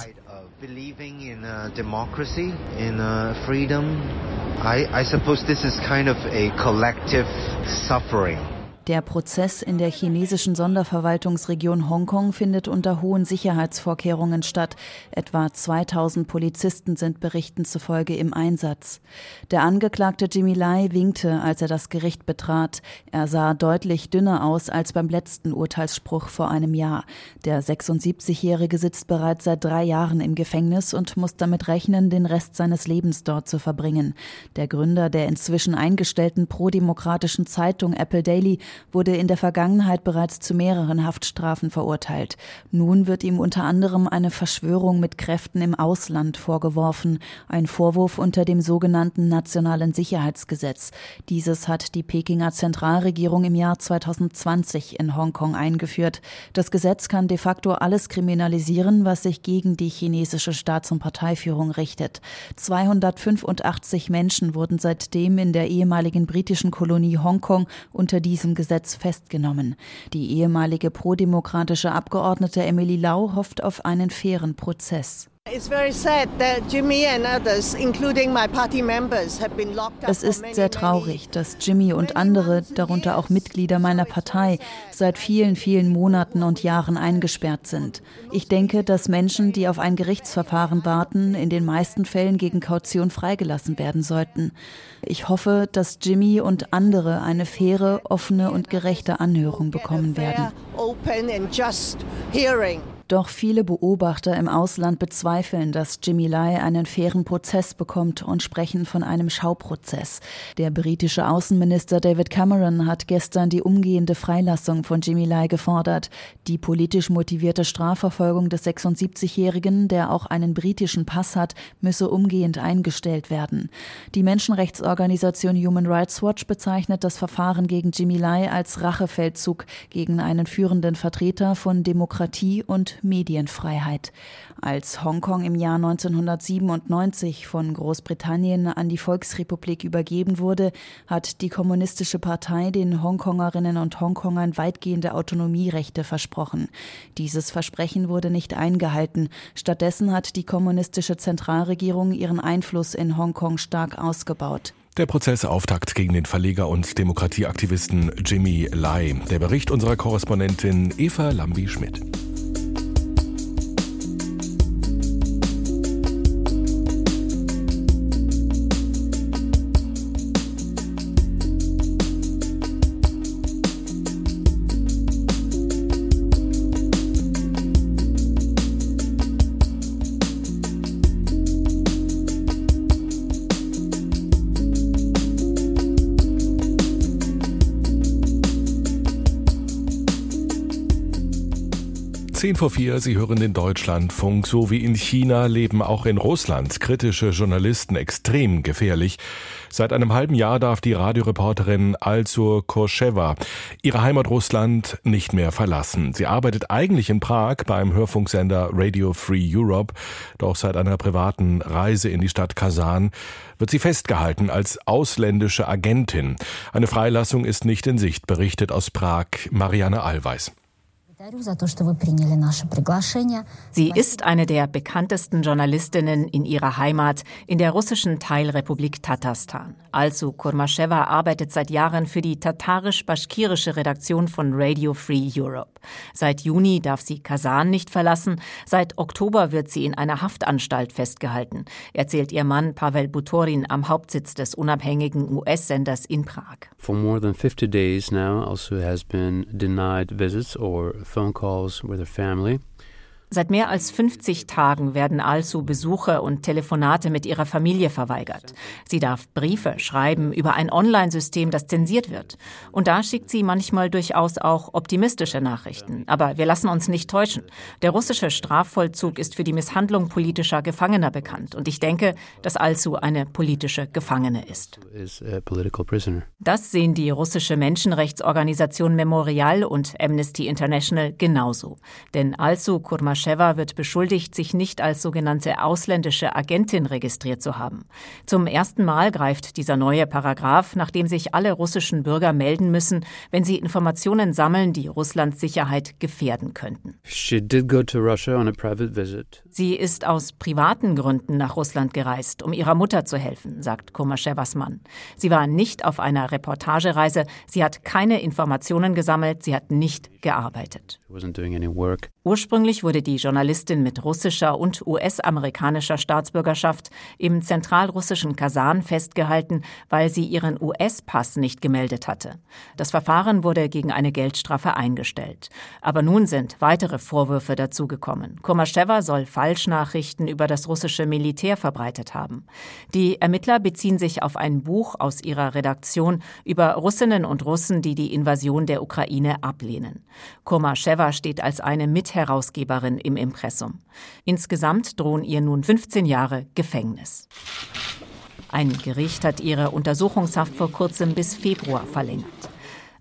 Believing 0.62 1.20
in 1.20 1.44
uh, 1.44 1.70
democracy, 1.76 2.54
in 2.80 3.00
uh, 3.00 3.36
freedom, 3.46 4.02
I, 4.64 4.88
I 4.92 5.04
suppose 5.04 5.46
this 5.46 5.64
is 5.64 5.78
kind 5.86 6.08
of 6.08 6.18
a 6.32 6.50
collective 6.58 7.28
suffering. 7.88 8.40
Der 8.88 9.02
Prozess 9.02 9.64
in 9.64 9.80
der 9.80 9.90
chinesischen 9.90 10.54
Sonderverwaltungsregion 10.54 11.90
Hongkong 11.90 12.34
findet 12.34 12.68
unter 12.68 13.02
hohen 13.02 13.26
Sicherheitsvorkehrungen 13.26 14.44
statt. 14.44 14.76
Etwa 15.10 15.52
2000 15.52 16.28
Polizisten 16.28 16.96
sind 16.96 17.20
Berichten 17.20 17.66
zufolge 17.66 18.16
im 18.16 18.32
Einsatz. 18.32 19.02
Der 19.50 19.64
Angeklagte 19.64 20.26
Jimmy 20.32 20.54
Lai 20.54 20.90
winkte, 20.92 21.42
als 21.42 21.64
er 21.64 21.68
das 21.68 21.90
Gericht 21.90 22.28
betrat. 22.28 22.84
Er 23.12 23.26
sah 23.26 23.56
deutlich 23.56 24.12
dünner 24.12 24.46
aus 24.46 24.70
als 24.70 24.94
beim 24.94 25.10
letzten 25.10 25.52
Urteilsspruch 25.52 26.28
vor 26.28 26.52
einem 26.52 26.76
Jahr. 26.76 27.06
Der 27.44 27.64
76-Jährige 27.64 28.78
sitzt 28.78 29.08
bereits 29.08 29.46
seit 29.46 29.64
drei 29.64 29.82
Jahren 29.82 30.22
im 30.22 30.36
Gefängnis 30.36 30.94
und 30.94 31.18
muss 31.18 31.36
damit 31.36 31.68
rechnen, 31.70 32.12
den 32.12 32.28
Rest 32.28 32.56
seines 32.56 32.86
Lebens 32.86 33.24
dort 33.24 33.50
zu 33.50 33.58
verbringen. 33.58 34.14
Der 34.58 34.68
Gründer 34.68 35.10
der 35.10 35.28
inzwischen 35.28 35.74
eingestellten 35.74 36.46
prodemokratischen 36.46 37.48
Zeitung 37.48 37.94
Apple 37.94 38.22
Daily 38.22 38.60
wurde 38.92 39.16
in 39.16 39.28
der 39.28 39.38
Vergangenheit 39.38 40.04
bereits 40.04 40.40
zu 40.40 40.54
mehreren 40.54 41.06
Haftstrafen 41.06 41.72
verurteilt. 41.72 42.38
Nun 42.72 43.08
wird 43.08 43.24
ihm 43.24 43.40
unter 43.40 43.64
anderem 43.64 44.08
eine 44.08 44.32
Verschwörung 44.32 45.00
mit 45.00 45.18
Kräften 45.18 45.62
im 45.62 45.76
Ausland 45.76 46.38
vorgeworfen, 46.38 47.20
ein 47.48 47.68
Vorwurf 47.68 48.18
unter 48.18 48.46
dem 48.46 48.62
sogenannten 48.62 49.28
Nationalen 49.28 49.94
Sicherheitsgesetz. 49.94 50.92
Dieses 51.30 51.68
hat 51.68 51.96
die 51.96 52.04
Pekinger 52.04 52.52
Zentralregierung 52.52 53.44
im 53.46 53.56
Jahr 53.56 53.80
2020 53.80 55.00
in 55.00 55.16
Hongkong 55.16 55.56
eingeführt. 55.56 56.22
Das 56.54 56.72
Gesetz 56.72 57.08
kann 57.08 57.28
de 57.28 57.38
facto 57.38 57.72
alles 57.72 58.10
kriminalisieren, 58.10 59.06
was 59.06 59.24
sich 59.24 59.42
gegen 59.42 59.78
die 59.78 59.90
chinesische 59.90 60.54
Staats- 60.54 60.92
und 60.92 61.00
Parteiführung 61.00 61.72
richtet. 61.72 62.22
285 62.56 64.10
Menschen 64.10 64.56
wurden 64.56 64.80
seitdem 64.80 65.38
in 65.38 65.54
der 65.54 65.70
ehemaligen 65.70 66.26
britischen 66.26 66.72
Kolonie 66.72 67.18
Hongkong 67.18 67.68
unter 67.92 68.20
diesem 68.20 68.54
Gesetz 68.54 68.65
Gesetz 68.66 68.96
festgenommen. 68.96 69.76
Die 70.12 70.40
ehemalige 70.40 70.90
prodemokratische 70.90 71.92
Abgeordnete 71.92 72.64
Emily 72.64 72.96
Lau 72.96 73.36
hofft 73.36 73.64
auf 73.64 73.86
einen 73.86 74.10
fairen 74.10 74.56
Prozess. 74.56 75.30
Es 80.08 80.24
ist 80.24 80.44
sehr 80.56 80.72
traurig, 80.72 81.30
dass 81.30 81.58
Jimmy 81.62 81.94
und 81.94 82.18
andere, 82.18 82.64
darunter 82.74 83.16
auch 83.16 83.30
Mitglieder 83.30 83.78
meiner 83.78 84.06
Partei, 84.06 84.58
seit 84.90 85.20
vielen, 85.20 85.56
vielen 85.56 85.90
Monaten 85.90 86.42
und 86.42 86.64
Jahren 86.64 86.98
eingesperrt 86.98 87.68
sind. 87.68 88.02
Ich 88.32 88.48
denke, 88.48 88.84
dass 88.84 89.08
Menschen, 89.08 89.52
die 89.52 89.68
auf 89.68 89.78
ein 89.78 89.96
Gerichtsverfahren 89.96 90.84
warten, 90.84 91.36
in 91.36 91.52
den 91.52 91.64
meisten 91.64 92.06
Fällen 92.06 92.40
gegen 92.40 92.60
Kaution 92.60 93.12
freigelassen 93.12 93.78
werden 93.78 94.02
sollten. 94.02 94.52
Ich 95.04 95.30
hoffe, 95.30 95.70
dass 95.72 96.00
Jimmy 96.02 96.42
und 96.42 96.74
andere 96.74 97.22
eine 97.22 97.46
faire, 97.46 98.02
offene 98.06 98.50
und 98.50 98.72
gerechte 98.72 99.20
Anhörung 99.20 99.70
bekommen 99.70 100.18
werden. 100.18 100.52
Doch 103.08 103.30
viele 103.30 103.64
Beobachter 103.64 104.36
im 104.36 104.48
Ausland 104.48 104.98
bezweifeln, 104.98 105.72
dass 105.72 106.00
Jimmy 106.02 106.26
Lai 106.26 106.60
einen 106.60 106.88
fairen 106.88 107.24
Prozess 107.24 107.76
bekommt 107.76 108.24
und 108.24 108.42
sprechen 108.42 108.88
von 108.88 109.04
einem 109.04 109.30
Schauprozess. 109.30 110.22
Der 110.58 110.72
britische 110.72 111.28
Außenminister 111.28 112.00
David 112.00 112.32
Cameron 112.32 112.88
hat 112.88 113.06
gestern 113.06 113.52
die 113.52 113.62
umgehende 113.62 114.16
Freilassung 114.16 114.84
von 114.84 115.02
Jimmy 115.02 115.26
Lai 115.26 115.46
gefordert. 115.46 116.10
Die 116.48 116.58
politisch 116.58 117.12
motivierte 117.12 117.64
Strafverfolgung 117.64 118.50
des 118.50 118.66
76-Jährigen, 118.66 119.88
der 119.88 120.12
auch 120.12 120.26
einen 120.26 120.56
britischen 120.56 121.06
Pass 121.06 121.36
hat, 121.36 121.54
müsse 121.82 122.10
umgehend 122.10 122.58
eingestellt 122.58 123.30
werden. 123.30 123.70
Die 124.16 124.24
Menschenrechtsorganisation 124.24 125.56
Human 125.56 125.86
Rights 125.86 126.24
Watch 126.24 126.48
bezeichnet 126.48 127.04
das 127.04 127.20
Verfahren 127.20 127.68
gegen 127.68 127.92
Jimmy 127.92 128.18
Lai 128.18 128.50
als 128.50 128.82
Rachefeldzug 128.82 129.68
gegen 129.92 130.20
einen 130.20 130.48
führenden 130.48 130.96
Vertreter 130.96 131.54
von 131.54 131.84
Demokratie 131.84 132.64
und 132.64 132.95
Medienfreiheit. 133.02 134.12
Als 134.62 135.04
Hongkong 135.04 135.44
im 135.44 135.56
Jahr 135.56 135.76
1997 135.76 137.48
von 137.48 137.74
Großbritannien 137.74 138.68
an 138.68 138.90
die 138.90 138.98
Volksrepublik 138.98 139.84
übergeben 139.84 140.40
wurde, 140.40 140.72
hat 141.08 141.42
die 141.42 141.50
Kommunistische 141.50 142.20
Partei 142.20 142.72
den 142.72 143.04
Hongkongerinnen 143.04 143.78
und 143.78 144.00
Hongkongern 144.00 144.58
weitgehende 144.58 145.14
Autonomierechte 145.14 146.04
versprochen. 146.04 146.70
Dieses 147.18 147.52
Versprechen 147.52 148.10
wurde 148.10 148.30
nicht 148.30 148.56
eingehalten. 148.56 149.30
Stattdessen 149.54 150.12
hat 150.12 150.36
die 150.36 150.44
kommunistische 150.44 151.18
Zentralregierung 151.18 152.12
ihren 152.12 152.40
Einfluss 152.40 152.94
in 152.94 153.18
Hongkong 153.18 153.58
stark 153.58 153.98
ausgebaut. 153.98 154.74
Der 154.98 155.08
Prozessauftakt 155.08 155.94
gegen 155.94 156.14
den 156.14 156.26
Verleger 156.26 156.70
und 156.70 156.98
Demokratieaktivisten 156.98 158.14
Jimmy 158.26 158.70
Lai. 158.72 159.20
Der 159.30 159.40
Bericht 159.40 159.70
unserer 159.70 159.98
Korrespondentin 159.98 160.94
Eva 160.98 161.32
Lambi-Schmidt. 161.32 162.00
10 192.46 192.58
vor 192.58 192.70
4, 192.70 193.00
Sie 193.00 193.18
hören 193.18 193.40
den 193.40 193.54
Deutschlandfunk. 193.54 194.46
So 194.46 194.70
wie 194.70 194.84
in 194.86 194.94
China 194.94 195.48
leben 195.48 195.82
auch 195.82 196.06
in 196.06 196.20
Russland 196.20 196.80
kritische 196.80 197.30
Journalisten 197.30 197.96
extrem 197.96 198.62
gefährlich. 198.62 199.18
Seit 199.72 199.92
einem 199.92 200.14
halben 200.14 200.36
Jahr 200.36 200.60
darf 200.60 200.80
die 200.80 200.94
Radioreporterin 200.94 201.96
Alsur 201.96 202.68
Korschewa 202.68 203.34
ihre 203.82 204.04
Heimat 204.04 204.30
Russland 204.30 205.00
nicht 205.02 205.34
mehr 205.34 205.52
verlassen. 205.52 206.14
Sie 206.14 206.28
arbeitet 206.28 206.70
eigentlich 206.70 207.10
in 207.10 207.20
Prag 207.20 207.64
beim 207.66 207.94
Hörfunksender 207.94 208.70
Radio 208.74 209.14
Free 209.14 209.50
Europe. 209.52 209.96
Doch 210.38 210.56
seit 210.56 210.78
einer 210.78 210.98
privaten 210.98 211.64
Reise 211.64 212.10
in 212.10 212.22
die 212.22 212.30
Stadt 212.30 212.56
Kasan 212.56 213.10
wird 213.58 213.72
sie 213.72 213.80
festgehalten 213.80 214.52
als 214.52 214.78
ausländische 214.86 215.68
Agentin. 215.68 216.36
Eine 216.74 216.86
Freilassung 216.86 217.44
ist 217.44 217.66
nicht 217.66 217.88
in 217.88 217.98
Sicht, 217.98 218.28
berichtet 218.28 218.72
aus 218.72 218.92
Prag 218.92 219.26
Marianne 219.50 220.04
Allweis. 220.04 220.52
Sie 223.72 223.92
ist 223.96 224.24
eine 224.24 224.46
der 224.46 224.68
bekanntesten 224.68 225.42
Journalistinnen 225.42 226.28
in 226.28 226.46
ihrer 226.46 226.78
Heimat, 226.78 227.24
in 227.48 227.58
der 227.58 227.72
russischen 227.72 228.20
Teilrepublik 228.20 229.02
Tatarstan. 229.02 229.76
Also 229.92 230.34
Kurmaschewa 230.34 231.06
arbeitet 231.06 231.52
seit 231.52 231.72
Jahren 231.72 232.06
für 232.06 232.22
die 232.22 232.40
tatarisch-baschkirische 232.40 233.76
Redaktion 233.76 234.28
von 234.28 234.52
Radio 234.54 234.94
Free 234.94 235.32
Europe. 235.36 235.80
Seit 236.14 236.42
Juni 236.42 236.80
darf 236.80 237.02
sie 237.02 237.20
Kasan 237.20 237.70
nicht 237.70 237.90
verlassen, 237.90 238.42
seit 238.66 238.98
Oktober 238.98 239.52
wird 239.52 239.70
sie 239.70 239.86
in 239.86 239.96
einer 239.96 240.22
Haftanstalt 240.22 240.92
festgehalten, 240.92 241.66
erzählt 241.94 242.32
ihr 242.32 242.44
Mann 242.44 242.76
Pavel 242.76 243.08
Butorin 243.08 243.66
am 243.70 243.88
Hauptsitz 243.88 244.34
des 244.34 244.54
unabhängigen 244.54 245.32
US-Senders 245.32 246.06
in 246.06 246.26
Prag. 246.26 246.58
For 246.78 246.96
more 246.96 247.22
than 247.22 247.34
50 247.34 247.68
days 247.68 248.12
now, 248.12 248.44
also 248.44 248.82
has 248.82 249.04
been 249.04 249.46
denied 249.52 250.12
visits 250.12 250.58
or 250.58 250.94
phone 251.16 251.32
calls 251.32 251.82
with 251.82 252.00
her 252.00 252.06
family. 252.06 252.60
Seit 253.36 253.52
mehr 253.52 253.68
als 253.68 253.92
50 253.92 254.48
Tagen 254.48 254.94
werden 254.94 255.20
Alsu 255.20 255.62
Besuche 255.62 256.22
und 256.22 256.44
Telefonate 256.44 257.10
mit 257.10 257.26
ihrer 257.26 257.46
Familie 257.46 257.90
verweigert. 257.90 258.54
Sie 258.88 259.02
darf 259.02 259.28
Briefe 259.34 259.74
schreiben 259.76 260.32
über 260.32 260.54
ein 260.54 260.72
Online-System, 260.72 261.52
das 261.52 261.68
zensiert 261.68 262.10
wird. 262.10 262.38
Und 262.72 262.88
da 262.88 263.04
schickt 263.04 263.30
sie 263.30 263.44
manchmal 263.44 263.90
durchaus 263.90 264.38
auch 264.38 264.70
optimistische 264.72 265.42
Nachrichten. 265.42 266.06
Aber 266.08 266.38
wir 266.38 266.46
lassen 266.46 266.70
uns 266.70 266.88
nicht 266.88 267.10
täuschen. 267.10 267.44
Der 267.82 267.92
russische 267.92 268.32
Strafvollzug 268.32 269.20
ist 269.20 269.36
für 269.36 269.44
die 269.44 269.52
Misshandlung 269.52 270.08
politischer 270.08 270.62
Gefangener 270.62 271.12
bekannt. 271.12 271.56
Und 271.56 271.68
ich 271.68 271.82
denke, 271.82 272.16
dass 272.42 272.56
Alsu 272.56 272.96
eine 272.96 273.26
politische 273.26 273.86
Gefangene 273.86 274.48
ist. 274.48 274.80
Das 276.40 276.72
sehen 276.72 276.94
die 276.94 277.10
russische 277.10 277.58
Menschenrechtsorganisation 277.58 278.96
Memorial 278.96 279.66
und 279.66 279.94
Amnesty 280.00 280.48
International 280.48 281.12
genauso. 281.12 281.76
Denn 282.14 282.34
Alsu 282.36 282.80
Kurmasch 282.80 283.25
Tomaschewa 283.26 283.58
wird 283.58 283.76
beschuldigt, 283.76 284.36
sich 284.36 284.54
nicht 284.54 284.82
als 284.82 285.02
sogenannte 285.02 285.62
ausländische 285.62 286.36
Agentin 286.36 286.86
registriert 286.86 287.42
zu 287.42 287.58
haben. 287.58 287.86
Zum 288.28 288.46
ersten 288.46 288.86
Mal 288.86 289.12
greift 289.12 289.58
dieser 289.58 289.78
neue 289.78 290.06
Paragraph, 290.06 290.76
nachdem 290.76 291.08
sich 291.08 291.34
alle 291.34 291.52
russischen 291.52 292.04
Bürger 292.04 292.34
melden 292.34 292.70
müssen, 292.70 293.04
wenn 293.32 293.44
sie 293.44 293.58
Informationen 293.58 294.34
sammeln, 294.34 294.74
die 294.74 294.88
Russlands 294.88 295.40
Sicherheit 295.40 296.00
gefährden 296.00 296.54
könnten. 296.54 297.00
Sie 299.50 299.76
ist 299.76 300.06
aus 300.06 300.34
privaten 300.34 300.96
Gründen 300.96 301.38
nach 301.38 301.56
Russland 301.56 301.94
gereist, 301.94 302.44
um 302.44 302.54
ihrer 302.54 302.76
Mutter 302.76 303.06
zu 303.06 303.18
helfen, 303.18 303.64
sagt 303.64 303.94
Komaschewas 303.94 304.54
Mann. 304.54 304.82
Sie 305.18 305.32
war 305.32 305.48
nicht 305.48 305.84
auf 305.84 306.00
einer 306.00 306.32
Reportagereise, 306.32 307.26
sie 307.48 307.64
hat 307.64 307.84
keine 307.84 308.22
Informationen 308.22 308.94
gesammelt, 308.94 309.44
sie 309.44 309.56
hat 309.56 309.72
nicht 309.72 310.22
gearbeitet. 310.22 311.00
Ursprünglich 312.24 312.84
wurde 312.84 313.02
die 313.08 313.18
Journalistin 313.18 313.84
mit 313.84 314.04
russischer 314.04 314.60
und 314.60 314.86
US-amerikanischer 314.86 315.98
Staatsbürgerschaft 315.98 316.90
im 317.18 317.42
zentralrussischen 317.42 318.36
Kasan 318.36 318.82
festgehalten, 318.82 319.62
weil 319.90 320.10
sie 320.10 320.26
ihren 320.26 320.62
US-Pass 320.62 321.38
nicht 321.38 321.62
gemeldet 321.62 322.08
hatte. 322.08 322.40
Das 322.78 322.92
Verfahren 322.92 323.44
wurde 323.44 323.70
gegen 323.70 323.92
eine 323.92 324.12
Geldstrafe 324.12 324.76
eingestellt. 324.76 325.50
Aber 325.82 326.02
nun 326.02 326.28
sind 326.28 326.58
weitere 326.60 327.00
Vorwürfe 327.00 327.56
dazugekommen. 327.56 328.42
Komaschewa 328.42 329.02
soll 329.02 329.26
Falschnachrichten 329.26 330.28
über 330.28 330.48
das 330.48 330.68
russische 330.68 331.06
Militär 331.06 331.58
verbreitet 331.58 332.14
haben. 332.14 332.46
Die 332.94 333.22
Ermittler 333.22 333.60
beziehen 333.60 334.00
sich 334.00 334.24
auf 334.24 334.38
ein 334.38 334.64
Buch 334.64 334.96
aus 335.00 335.24
ihrer 335.24 335.56
Redaktion 335.56 336.22
über 336.44 336.74
Russinnen 336.74 337.26
und 337.26 337.46
Russen, 337.46 337.82
die 337.82 337.96
die 337.96 338.14
Invasion 338.14 338.66
der 338.66 338.82
Ukraine 338.82 339.44
ablehnen. 339.44 340.04
Komaschewa 340.44 341.12
steht 341.12 341.42
als 341.42 341.60
eine 341.60 341.88
Mitherausgeberin 341.88 342.95
Autorin 342.96 342.98
im 343.00 343.18
Impressum. 343.18 343.80
Insgesamt 344.26 345.00
drohen 345.00 345.24
ihr 345.24 345.42
nun 345.42 345.64
15 345.64 346.06
Jahre 346.06 346.46
Gefängnis. 346.56 347.28
Ein 348.50 348.74
Gericht 348.84 349.26
hat 349.26 349.40
ihre 349.40 349.72
Untersuchungshaft 349.72 350.56
vor 350.56 350.72
kurzem 350.72 351.14
bis 351.14 351.36
Februar 351.36 351.86
verlängert. 351.86 352.50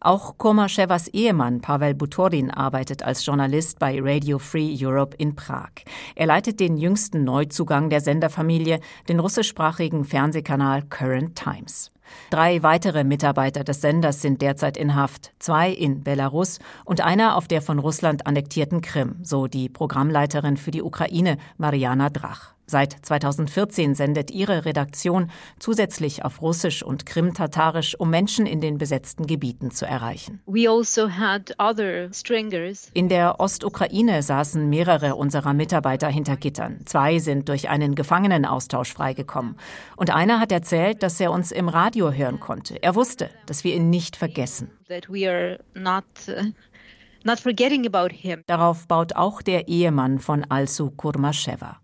Auch 0.00 0.36
Komaschevas 0.36 1.08
Ehemann 1.08 1.60
Pavel 1.60 1.94
Butorin 1.94 2.50
arbeitet 2.50 3.02
als 3.02 3.24
Journalist 3.24 3.78
bei 3.78 3.98
Radio 4.02 4.38
Free 4.38 4.76
Europe 4.78 5.16
in 5.16 5.34
Prag. 5.34 5.70
Er 6.14 6.26
leitet 6.26 6.60
den 6.60 6.76
jüngsten 6.76 7.24
Neuzugang 7.24 7.88
der 7.88 8.02
Senderfamilie, 8.02 8.80
den 9.08 9.18
russischsprachigen 9.18 10.04
Fernsehkanal 10.04 10.82
Current 10.82 11.36
Times. 11.36 11.93
Drei 12.30 12.62
weitere 12.62 13.04
Mitarbeiter 13.04 13.64
des 13.64 13.80
Senders 13.80 14.22
sind 14.22 14.42
derzeit 14.42 14.76
in 14.76 14.94
Haft, 14.94 15.32
zwei 15.38 15.70
in 15.70 16.02
Belarus 16.02 16.58
und 16.84 17.00
einer 17.00 17.36
auf 17.36 17.48
der 17.48 17.62
von 17.62 17.78
Russland 17.78 18.26
annektierten 18.26 18.80
Krim, 18.80 19.16
so 19.22 19.46
die 19.46 19.68
Programmleiterin 19.68 20.56
für 20.56 20.70
die 20.70 20.82
Ukraine, 20.82 21.38
Mariana 21.58 22.10
Drach. 22.10 22.53
Seit 22.66 22.96
2014 23.04 23.94
sendet 23.94 24.30
ihre 24.30 24.64
Redaktion 24.64 25.30
zusätzlich 25.58 26.24
auf 26.24 26.40
Russisch 26.40 26.82
und 26.82 27.04
Krim-Tatarisch, 27.04 27.98
um 27.98 28.10
Menschen 28.10 28.46
in 28.46 28.60
den 28.60 28.78
besetzten 28.78 29.26
Gebieten 29.26 29.70
zu 29.70 29.84
erreichen. 29.84 30.40
Also 30.44 31.08
in 32.94 33.08
der 33.08 33.40
Ostukraine 33.40 34.22
saßen 34.22 34.68
mehrere 34.68 35.14
unserer 35.16 35.52
Mitarbeiter 35.52 36.08
hinter 36.08 36.36
Gittern. 36.36 36.80
Zwei 36.86 37.18
sind 37.18 37.48
durch 37.48 37.68
einen 37.68 37.94
Gefangenenaustausch 37.94 38.92
freigekommen. 38.92 39.56
Und 39.96 40.14
einer 40.14 40.40
hat 40.40 40.52
erzählt, 40.52 41.02
dass 41.02 41.20
er 41.20 41.32
uns 41.32 41.52
im 41.52 41.68
Radio 41.68 42.12
hören 42.12 42.40
konnte. 42.40 42.82
Er 42.82 42.94
wusste, 42.94 43.30
dass 43.46 43.64
wir 43.64 43.74
ihn 43.74 43.90
nicht 43.90 44.16
vergessen. 44.16 44.70
Not 47.26 47.40
forgetting 47.40 47.86
about 47.86 48.14
him. 48.14 48.42
Darauf 48.46 48.86
baut 48.86 49.16
auch 49.16 49.40
der 49.40 49.66
Ehemann 49.66 50.18
von 50.18 50.44
Alsu 50.44 50.90
Kurmaschewa. 50.90 51.78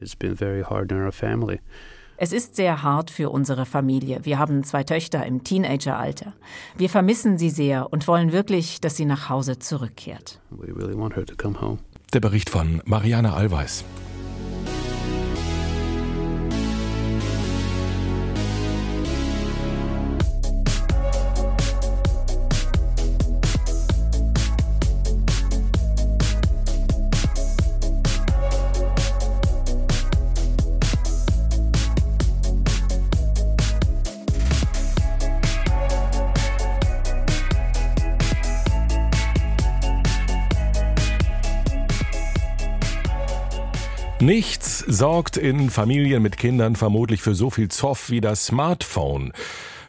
Es 2.22 2.32
ist 2.34 2.56
sehr 2.56 2.82
hart 2.82 3.10
für 3.10 3.30
unsere 3.30 3.64
Familie. 3.64 4.20
Wir 4.24 4.38
haben 4.38 4.64
zwei 4.64 4.84
Töchter 4.84 5.24
im 5.24 5.42
Teenageralter. 5.42 6.34
Wir 6.76 6.90
vermissen 6.90 7.38
sie 7.38 7.48
sehr 7.48 7.90
und 7.90 8.06
wollen 8.06 8.32
wirklich, 8.32 8.82
dass 8.82 8.98
sie 8.98 9.06
nach 9.06 9.30
Hause 9.30 9.58
zurückkehrt. 9.58 10.42
Der 12.12 12.20
Bericht 12.20 12.50
von 12.50 12.82
Mariana 12.84 13.32
Allweis. 13.32 13.82
Nichts 44.20 44.80
sorgt 44.80 45.38
in 45.38 45.70
Familien 45.70 46.22
mit 46.22 46.36
Kindern 46.36 46.76
vermutlich 46.76 47.22
für 47.22 47.34
so 47.34 47.48
viel 47.48 47.68
Zoff 47.68 48.10
wie 48.10 48.20
das 48.20 48.44
Smartphone. 48.44 49.32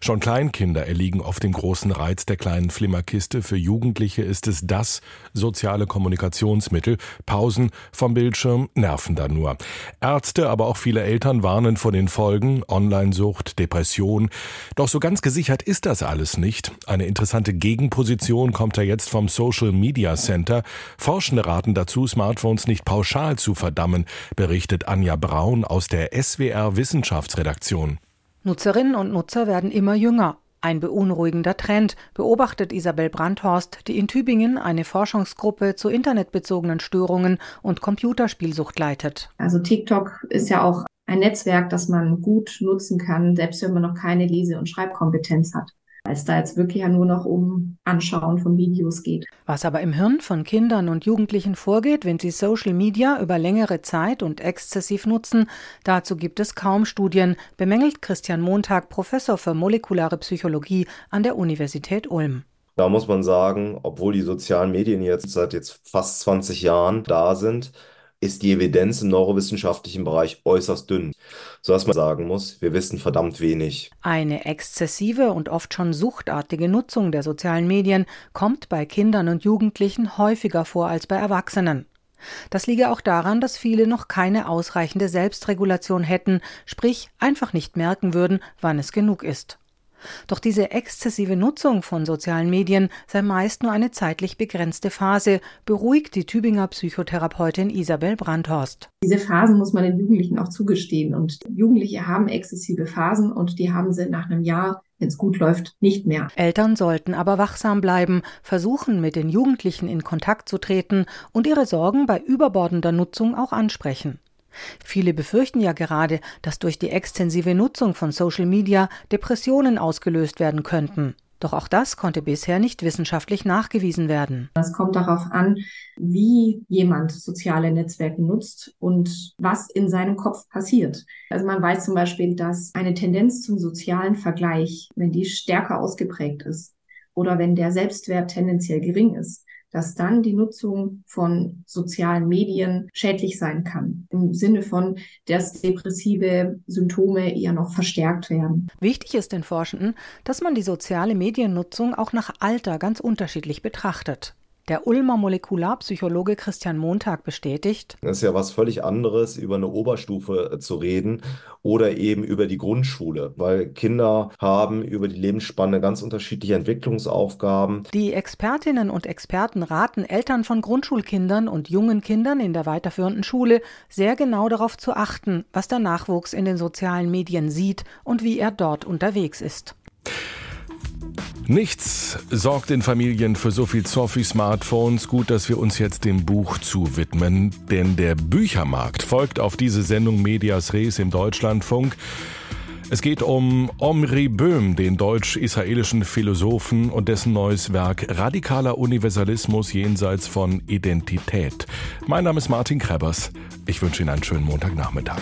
Schon 0.03 0.19
Kleinkinder 0.19 0.87
erliegen 0.87 1.21
oft 1.21 1.43
dem 1.43 1.51
großen 1.51 1.91
Reiz 1.91 2.25
der 2.25 2.35
kleinen 2.35 2.71
Flimmerkiste. 2.71 3.43
Für 3.43 3.55
Jugendliche 3.55 4.23
ist 4.23 4.47
es 4.47 4.61
das 4.65 5.01
soziale 5.33 5.85
Kommunikationsmittel. 5.85 6.97
Pausen 7.27 7.69
vom 7.91 8.15
Bildschirm 8.15 8.69
nerven 8.73 9.15
da 9.15 9.27
nur. 9.27 9.57
Ärzte, 10.01 10.49
aber 10.49 10.65
auch 10.65 10.77
viele 10.77 11.03
Eltern 11.03 11.43
warnen 11.43 11.77
vor 11.77 11.91
den 11.91 12.07
Folgen. 12.07 12.63
Onlinesucht, 12.67 13.59
Depression. 13.59 14.31
Doch 14.75 14.87
so 14.87 14.99
ganz 14.99 15.21
gesichert 15.21 15.61
ist 15.61 15.85
das 15.85 16.01
alles 16.01 16.35
nicht. 16.35 16.71
Eine 16.87 17.05
interessante 17.05 17.53
Gegenposition 17.53 18.53
kommt 18.53 18.79
da 18.79 18.81
jetzt 18.81 19.07
vom 19.07 19.29
Social 19.29 19.71
Media 19.71 20.15
Center. 20.15 20.63
Forschende 20.97 21.45
raten 21.45 21.75
dazu, 21.75 22.07
Smartphones 22.07 22.65
nicht 22.65 22.85
pauschal 22.85 23.37
zu 23.37 23.53
verdammen, 23.53 24.05
berichtet 24.35 24.87
Anja 24.87 25.15
Braun 25.15 25.63
aus 25.63 25.87
der 25.87 26.09
SWR 26.19 26.75
Wissenschaftsredaktion. 26.75 27.99
Nutzerinnen 28.43 28.95
und 28.95 29.11
Nutzer 29.11 29.45
werden 29.45 29.71
immer 29.71 29.93
jünger. 29.93 30.37
Ein 30.61 30.79
beunruhigender 30.79 31.57
Trend, 31.57 31.95
beobachtet 32.13 32.73
Isabel 32.73 33.09
Brandhorst, 33.09 33.87
die 33.87 33.97
in 33.97 34.07
Tübingen 34.07 34.57
eine 34.57 34.83
Forschungsgruppe 34.83 35.75
zu 35.75 35.89
internetbezogenen 35.89 36.79
Störungen 36.79 37.37
und 37.61 37.81
Computerspielsucht 37.81 38.79
leitet. 38.79 39.29
Also 39.37 39.59
TikTok 39.59 40.25
ist 40.29 40.49
ja 40.49 40.63
auch 40.63 40.85
ein 41.05 41.19
Netzwerk, 41.19 41.69
das 41.69 41.87
man 41.87 42.21
gut 42.21 42.57
nutzen 42.61 42.97
kann, 42.97 43.35
selbst 43.35 43.61
wenn 43.61 43.73
man 43.73 43.83
noch 43.83 43.95
keine 43.95 44.25
Lese- 44.25 44.57
und 44.57 44.69
Schreibkompetenz 44.69 45.53
hat 45.53 45.71
als 46.03 46.25
da 46.25 46.37
jetzt 46.37 46.57
wirklich 46.57 46.81
ja 46.81 46.89
nur 46.89 47.05
noch 47.05 47.25
um 47.25 47.77
Anschauen 47.83 48.39
von 48.39 48.57
Videos 48.57 49.03
geht. 49.03 49.25
Was 49.45 49.65
aber 49.65 49.81
im 49.81 49.93
Hirn 49.93 50.19
von 50.19 50.43
Kindern 50.43 50.89
und 50.89 51.05
Jugendlichen 51.05 51.55
vorgeht, 51.55 52.05
wenn 52.05 52.19
sie 52.19 52.31
Social 52.31 52.73
Media 52.73 53.21
über 53.21 53.37
längere 53.37 53.81
Zeit 53.81 54.23
und 54.23 54.41
exzessiv 54.41 55.05
nutzen, 55.05 55.49
dazu 55.83 56.15
gibt 56.15 56.39
es 56.39 56.55
kaum 56.55 56.85
Studien, 56.85 57.35
bemängelt 57.57 58.01
Christian 58.01 58.41
Montag, 58.41 58.89
Professor 58.89 59.37
für 59.37 59.53
molekulare 59.53 60.17
Psychologie 60.17 60.87
an 61.09 61.23
der 61.23 61.37
Universität 61.37 62.09
Ulm. 62.09 62.43
Da 62.77 62.89
muss 62.89 63.07
man 63.07 63.21
sagen, 63.21 63.79
obwohl 63.83 64.13
die 64.13 64.21
sozialen 64.21 64.71
Medien 64.71 65.01
jetzt 65.01 65.29
seit 65.29 65.53
jetzt 65.53 65.81
fast 65.87 66.21
20 66.21 66.61
Jahren 66.61 67.03
da 67.03 67.35
sind, 67.35 67.71
ist 68.21 68.43
die 68.43 68.51
Evidenz 68.51 69.01
im 69.01 69.09
neurowissenschaftlichen 69.09 70.03
Bereich 70.03 70.41
äußerst 70.45 70.89
dünn, 70.89 71.11
sodass 71.61 71.87
man 71.87 71.95
sagen 71.95 72.27
muss, 72.27 72.61
wir 72.61 72.71
wissen 72.71 72.99
verdammt 72.99 73.41
wenig. 73.41 73.91
Eine 74.01 74.45
exzessive 74.45 75.31
und 75.31 75.49
oft 75.49 75.73
schon 75.73 75.91
suchtartige 75.91 76.69
Nutzung 76.69 77.11
der 77.11 77.23
sozialen 77.23 77.67
Medien 77.67 78.05
kommt 78.31 78.69
bei 78.69 78.85
Kindern 78.85 79.27
und 79.27 79.43
Jugendlichen 79.43 80.19
häufiger 80.19 80.65
vor 80.65 80.87
als 80.87 81.07
bei 81.07 81.15
Erwachsenen. 81.15 81.87
Das 82.51 82.67
liege 82.67 82.91
auch 82.91 83.01
daran, 83.01 83.41
dass 83.41 83.57
viele 83.57 83.87
noch 83.87 84.07
keine 84.07 84.47
ausreichende 84.47 85.09
Selbstregulation 85.09 86.03
hätten, 86.03 86.41
sprich 86.67 87.09
einfach 87.17 87.53
nicht 87.53 87.75
merken 87.75 88.13
würden, 88.13 88.41
wann 88.61 88.77
es 88.77 88.91
genug 88.91 89.23
ist. 89.23 89.57
Doch 90.27 90.39
diese 90.39 90.71
exzessive 90.71 91.35
Nutzung 91.35 91.81
von 91.81 92.05
sozialen 92.05 92.49
Medien 92.49 92.89
sei 93.07 93.21
meist 93.21 93.63
nur 93.63 93.71
eine 93.71 93.91
zeitlich 93.91 94.37
begrenzte 94.37 94.89
Phase, 94.89 95.41
beruhigt 95.65 96.15
die 96.15 96.25
Tübinger 96.25 96.67
Psychotherapeutin 96.67 97.69
Isabel 97.69 98.15
Brandhorst. 98.15 98.89
Diese 99.03 99.17
Phasen 99.17 99.57
muss 99.57 99.73
man 99.73 99.83
den 99.83 99.99
Jugendlichen 99.99 100.39
auch 100.39 100.49
zugestehen. 100.49 101.13
Und 101.13 101.39
Jugendliche 101.49 102.07
haben 102.07 102.27
exzessive 102.27 102.85
Phasen 102.85 103.31
und 103.31 103.59
die 103.59 103.71
haben 103.71 103.93
sie 103.93 104.09
nach 104.09 104.29
einem 104.29 104.43
Jahr 104.43 104.81
wenn 105.01 105.07
es 105.07 105.17
gut 105.17 105.39
läuft, 105.39 105.75
nicht 105.81 106.05
mehr. 106.05 106.27
Eltern 106.35 106.75
sollten 106.75 107.15
aber 107.15 107.39
wachsam 107.39 107.81
bleiben, 107.81 108.21
versuchen, 108.43 109.01
mit 109.01 109.15
den 109.15 109.29
Jugendlichen 109.29 109.89
in 109.89 110.03
Kontakt 110.03 110.47
zu 110.47 110.59
treten 110.59 111.05
und 111.31 111.47
ihre 111.47 111.65
Sorgen 111.65 112.05
bei 112.05 112.19
überbordender 112.19 112.91
Nutzung 112.91 113.35
auch 113.35 113.51
ansprechen. 113.51 114.19
Viele 114.83 115.13
befürchten 115.13 115.59
ja 115.59 115.73
gerade, 115.73 116.19
dass 116.41 116.59
durch 116.59 116.79
die 116.79 116.89
extensive 116.89 117.55
Nutzung 117.55 117.93
von 117.93 118.11
Social 118.11 118.45
Media 118.45 118.89
Depressionen 119.11 119.77
ausgelöst 119.77 120.39
werden 120.39 120.63
könnten. 120.63 121.15
Doch 121.41 121.53
auch 121.53 121.67
das 121.67 121.97
konnte 121.97 122.21
bisher 122.21 122.59
nicht 122.59 122.83
wissenschaftlich 122.83 123.45
nachgewiesen 123.45 124.07
werden. 124.07 124.49
Es 124.53 124.73
kommt 124.73 124.95
darauf 124.95 125.23
an, 125.31 125.57
wie 125.97 126.63
jemand 126.69 127.11
soziale 127.11 127.71
Netzwerke 127.71 128.21
nutzt 128.21 128.75
und 128.77 129.33
was 129.39 129.67
in 129.71 129.89
seinem 129.89 130.17
Kopf 130.17 130.47
passiert. 130.49 131.03
Also 131.31 131.45
man 131.45 131.61
weiß 131.61 131.85
zum 131.85 131.95
Beispiel, 131.95 132.35
dass 132.35 132.69
eine 132.75 132.93
Tendenz 132.93 133.41
zum 133.41 133.57
sozialen 133.57 134.15
Vergleich, 134.15 134.87
wenn 134.95 135.11
die 135.11 135.25
stärker 135.25 135.79
ausgeprägt 135.79 136.43
ist 136.43 136.75
oder 137.15 137.39
wenn 137.39 137.55
der 137.55 137.71
Selbstwert 137.71 138.29
tendenziell 138.29 138.79
gering 138.79 139.15
ist, 139.15 139.43
dass 139.71 139.95
dann 139.95 140.21
die 140.21 140.33
Nutzung 140.33 141.03
von 141.05 141.63
sozialen 141.65 142.27
Medien 142.27 142.89
schädlich 142.93 143.39
sein 143.39 143.63
kann. 143.63 144.07
Im 144.09 144.33
Sinne 144.33 144.61
von, 144.61 144.97
dass 145.25 145.61
depressive 145.61 146.59
Symptome 146.67 147.35
eher 147.35 147.53
noch 147.53 147.73
verstärkt 147.73 148.29
werden. 148.29 148.67
Wichtig 148.79 149.15
ist 149.15 149.31
den 149.31 149.43
Forschenden, 149.43 149.95
dass 150.23 150.41
man 150.41 150.55
die 150.55 150.61
soziale 150.61 151.15
Mediennutzung 151.15 151.93
auch 151.93 152.13
nach 152.13 152.31
Alter 152.39 152.77
ganz 152.77 152.99
unterschiedlich 152.99 153.61
betrachtet. 153.61 154.35
Der 154.71 154.87
Ulmer 154.87 155.17
Molekularpsychologe 155.17 156.37
Christian 156.37 156.77
Montag 156.77 157.25
bestätigt. 157.25 157.97
Es 157.99 158.19
ist 158.19 158.23
ja 158.23 158.33
was 158.33 158.51
völlig 158.51 158.85
anderes, 158.85 159.35
über 159.35 159.55
eine 159.55 159.67
Oberstufe 159.67 160.49
äh, 160.53 160.59
zu 160.59 160.75
reden 160.75 161.23
oder 161.61 161.97
eben 161.97 162.23
über 162.23 162.47
die 162.47 162.57
Grundschule, 162.57 163.33
weil 163.35 163.67
Kinder 163.67 164.31
haben 164.39 164.81
über 164.81 165.09
die 165.09 165.19
Lebensspanne 165.19 165.81
ganz 165.81 166.01
unterschiedliche 166.01 166.55
Entwicklungsaufgaben. 166.55 167.83
Die 167.93 168.13
Expertinnen 168.13 168.89
und 168.89 169.07
Experten 169.07 169.61
raten 169.61 170.05
Eltern 170.05 170.45
von 170.45 170.61
Grundschulkindern 170.61 171.49
und 171.49 171.69
jungen 171.69 171.99
Kindern 171.99 172.39
in 172.39 172.53
der 172.53 172.65
weiterführenden 172.65 173.23
Schule 173.23 173.61
sehr 173.89 174.15
genau 174.15 174.47
darauf 174.47 174.77
zu 174.77 174.93
achten, 174.93 175.43
was 175.51 175.67
der 175.67 175.79
Nachwuchs 175.79 176.31
in 176.31 176.45
den 176.45 176.55
sozialen 176.55 177.11
Medien 177.11 177.49
sieht 177.49 177.83
und 178.05 178.23
wie 178.23 178.39
er 178.39 178.51
dort 178.51 178.85
unterwegs 178.85 179.41
ist. 179.41 179.75
Nichts 181.47 182.17
sorgt 182.29 182.71
in 182.71 182.81
Familien 182.81 183.35
für 183.35 183.51
so 183.51 183.65
viel 183.65 183.85
Zoff 183.85 184.15
wie 184.15 184.23
Smartphones. 184.23 185.07
Gut, 185.07 185.29
dass 185.29 185.49
wir 185.49 185.57
uns 185.57 185.79
jetzt 185.79 186.05
dem 186.05 186.25
Buch 186.25 186.59
zuwidmen, 186.59 187.53
denn 187.69 187.95
der 187.95 188.15
Büchermarkt 188.15 189.03
folgt 189.03 189.39
auf 189.39 189.57
diese 189.57 189.83
Sendung 189.83 190.21
Medias 190.21 190.73
Res 190.73 190.99
im 190.99 191.09
Deutschlandfunk. 191.09 191.95
Es 192.89 193.01
geht 193.01 193.21
um 193.21 193.71
Omri 193.77 194.27
Böhm, 194.27 194.75
den 194.75 194.97
deutsch-israelischen 194.97 196.03
Philosophen 196.03 196.89
und 196.89 197.07
dessen 197.07 197.31
neues 197.31 197.71
Werk 197.71 198.05
Radikaler 198.09 198.77
Universalismus 198.77 199.71
jenseits 199.71 200.27
von 200.27 200.61
Identität. 200.67 201.67
Mein 202.05 202.25
Name 202.25 202.39
ist 202.39 202.49
Martin 202.49 202.79
Krebers. 202.79 203.31
Ich 203.65 203.81
wünsche 203.81 204.03
Ihnen 204.03 204.09
einen 204.09 204.23
schönen 204.23 204.43
Montagnachmittag. 204.43 205.21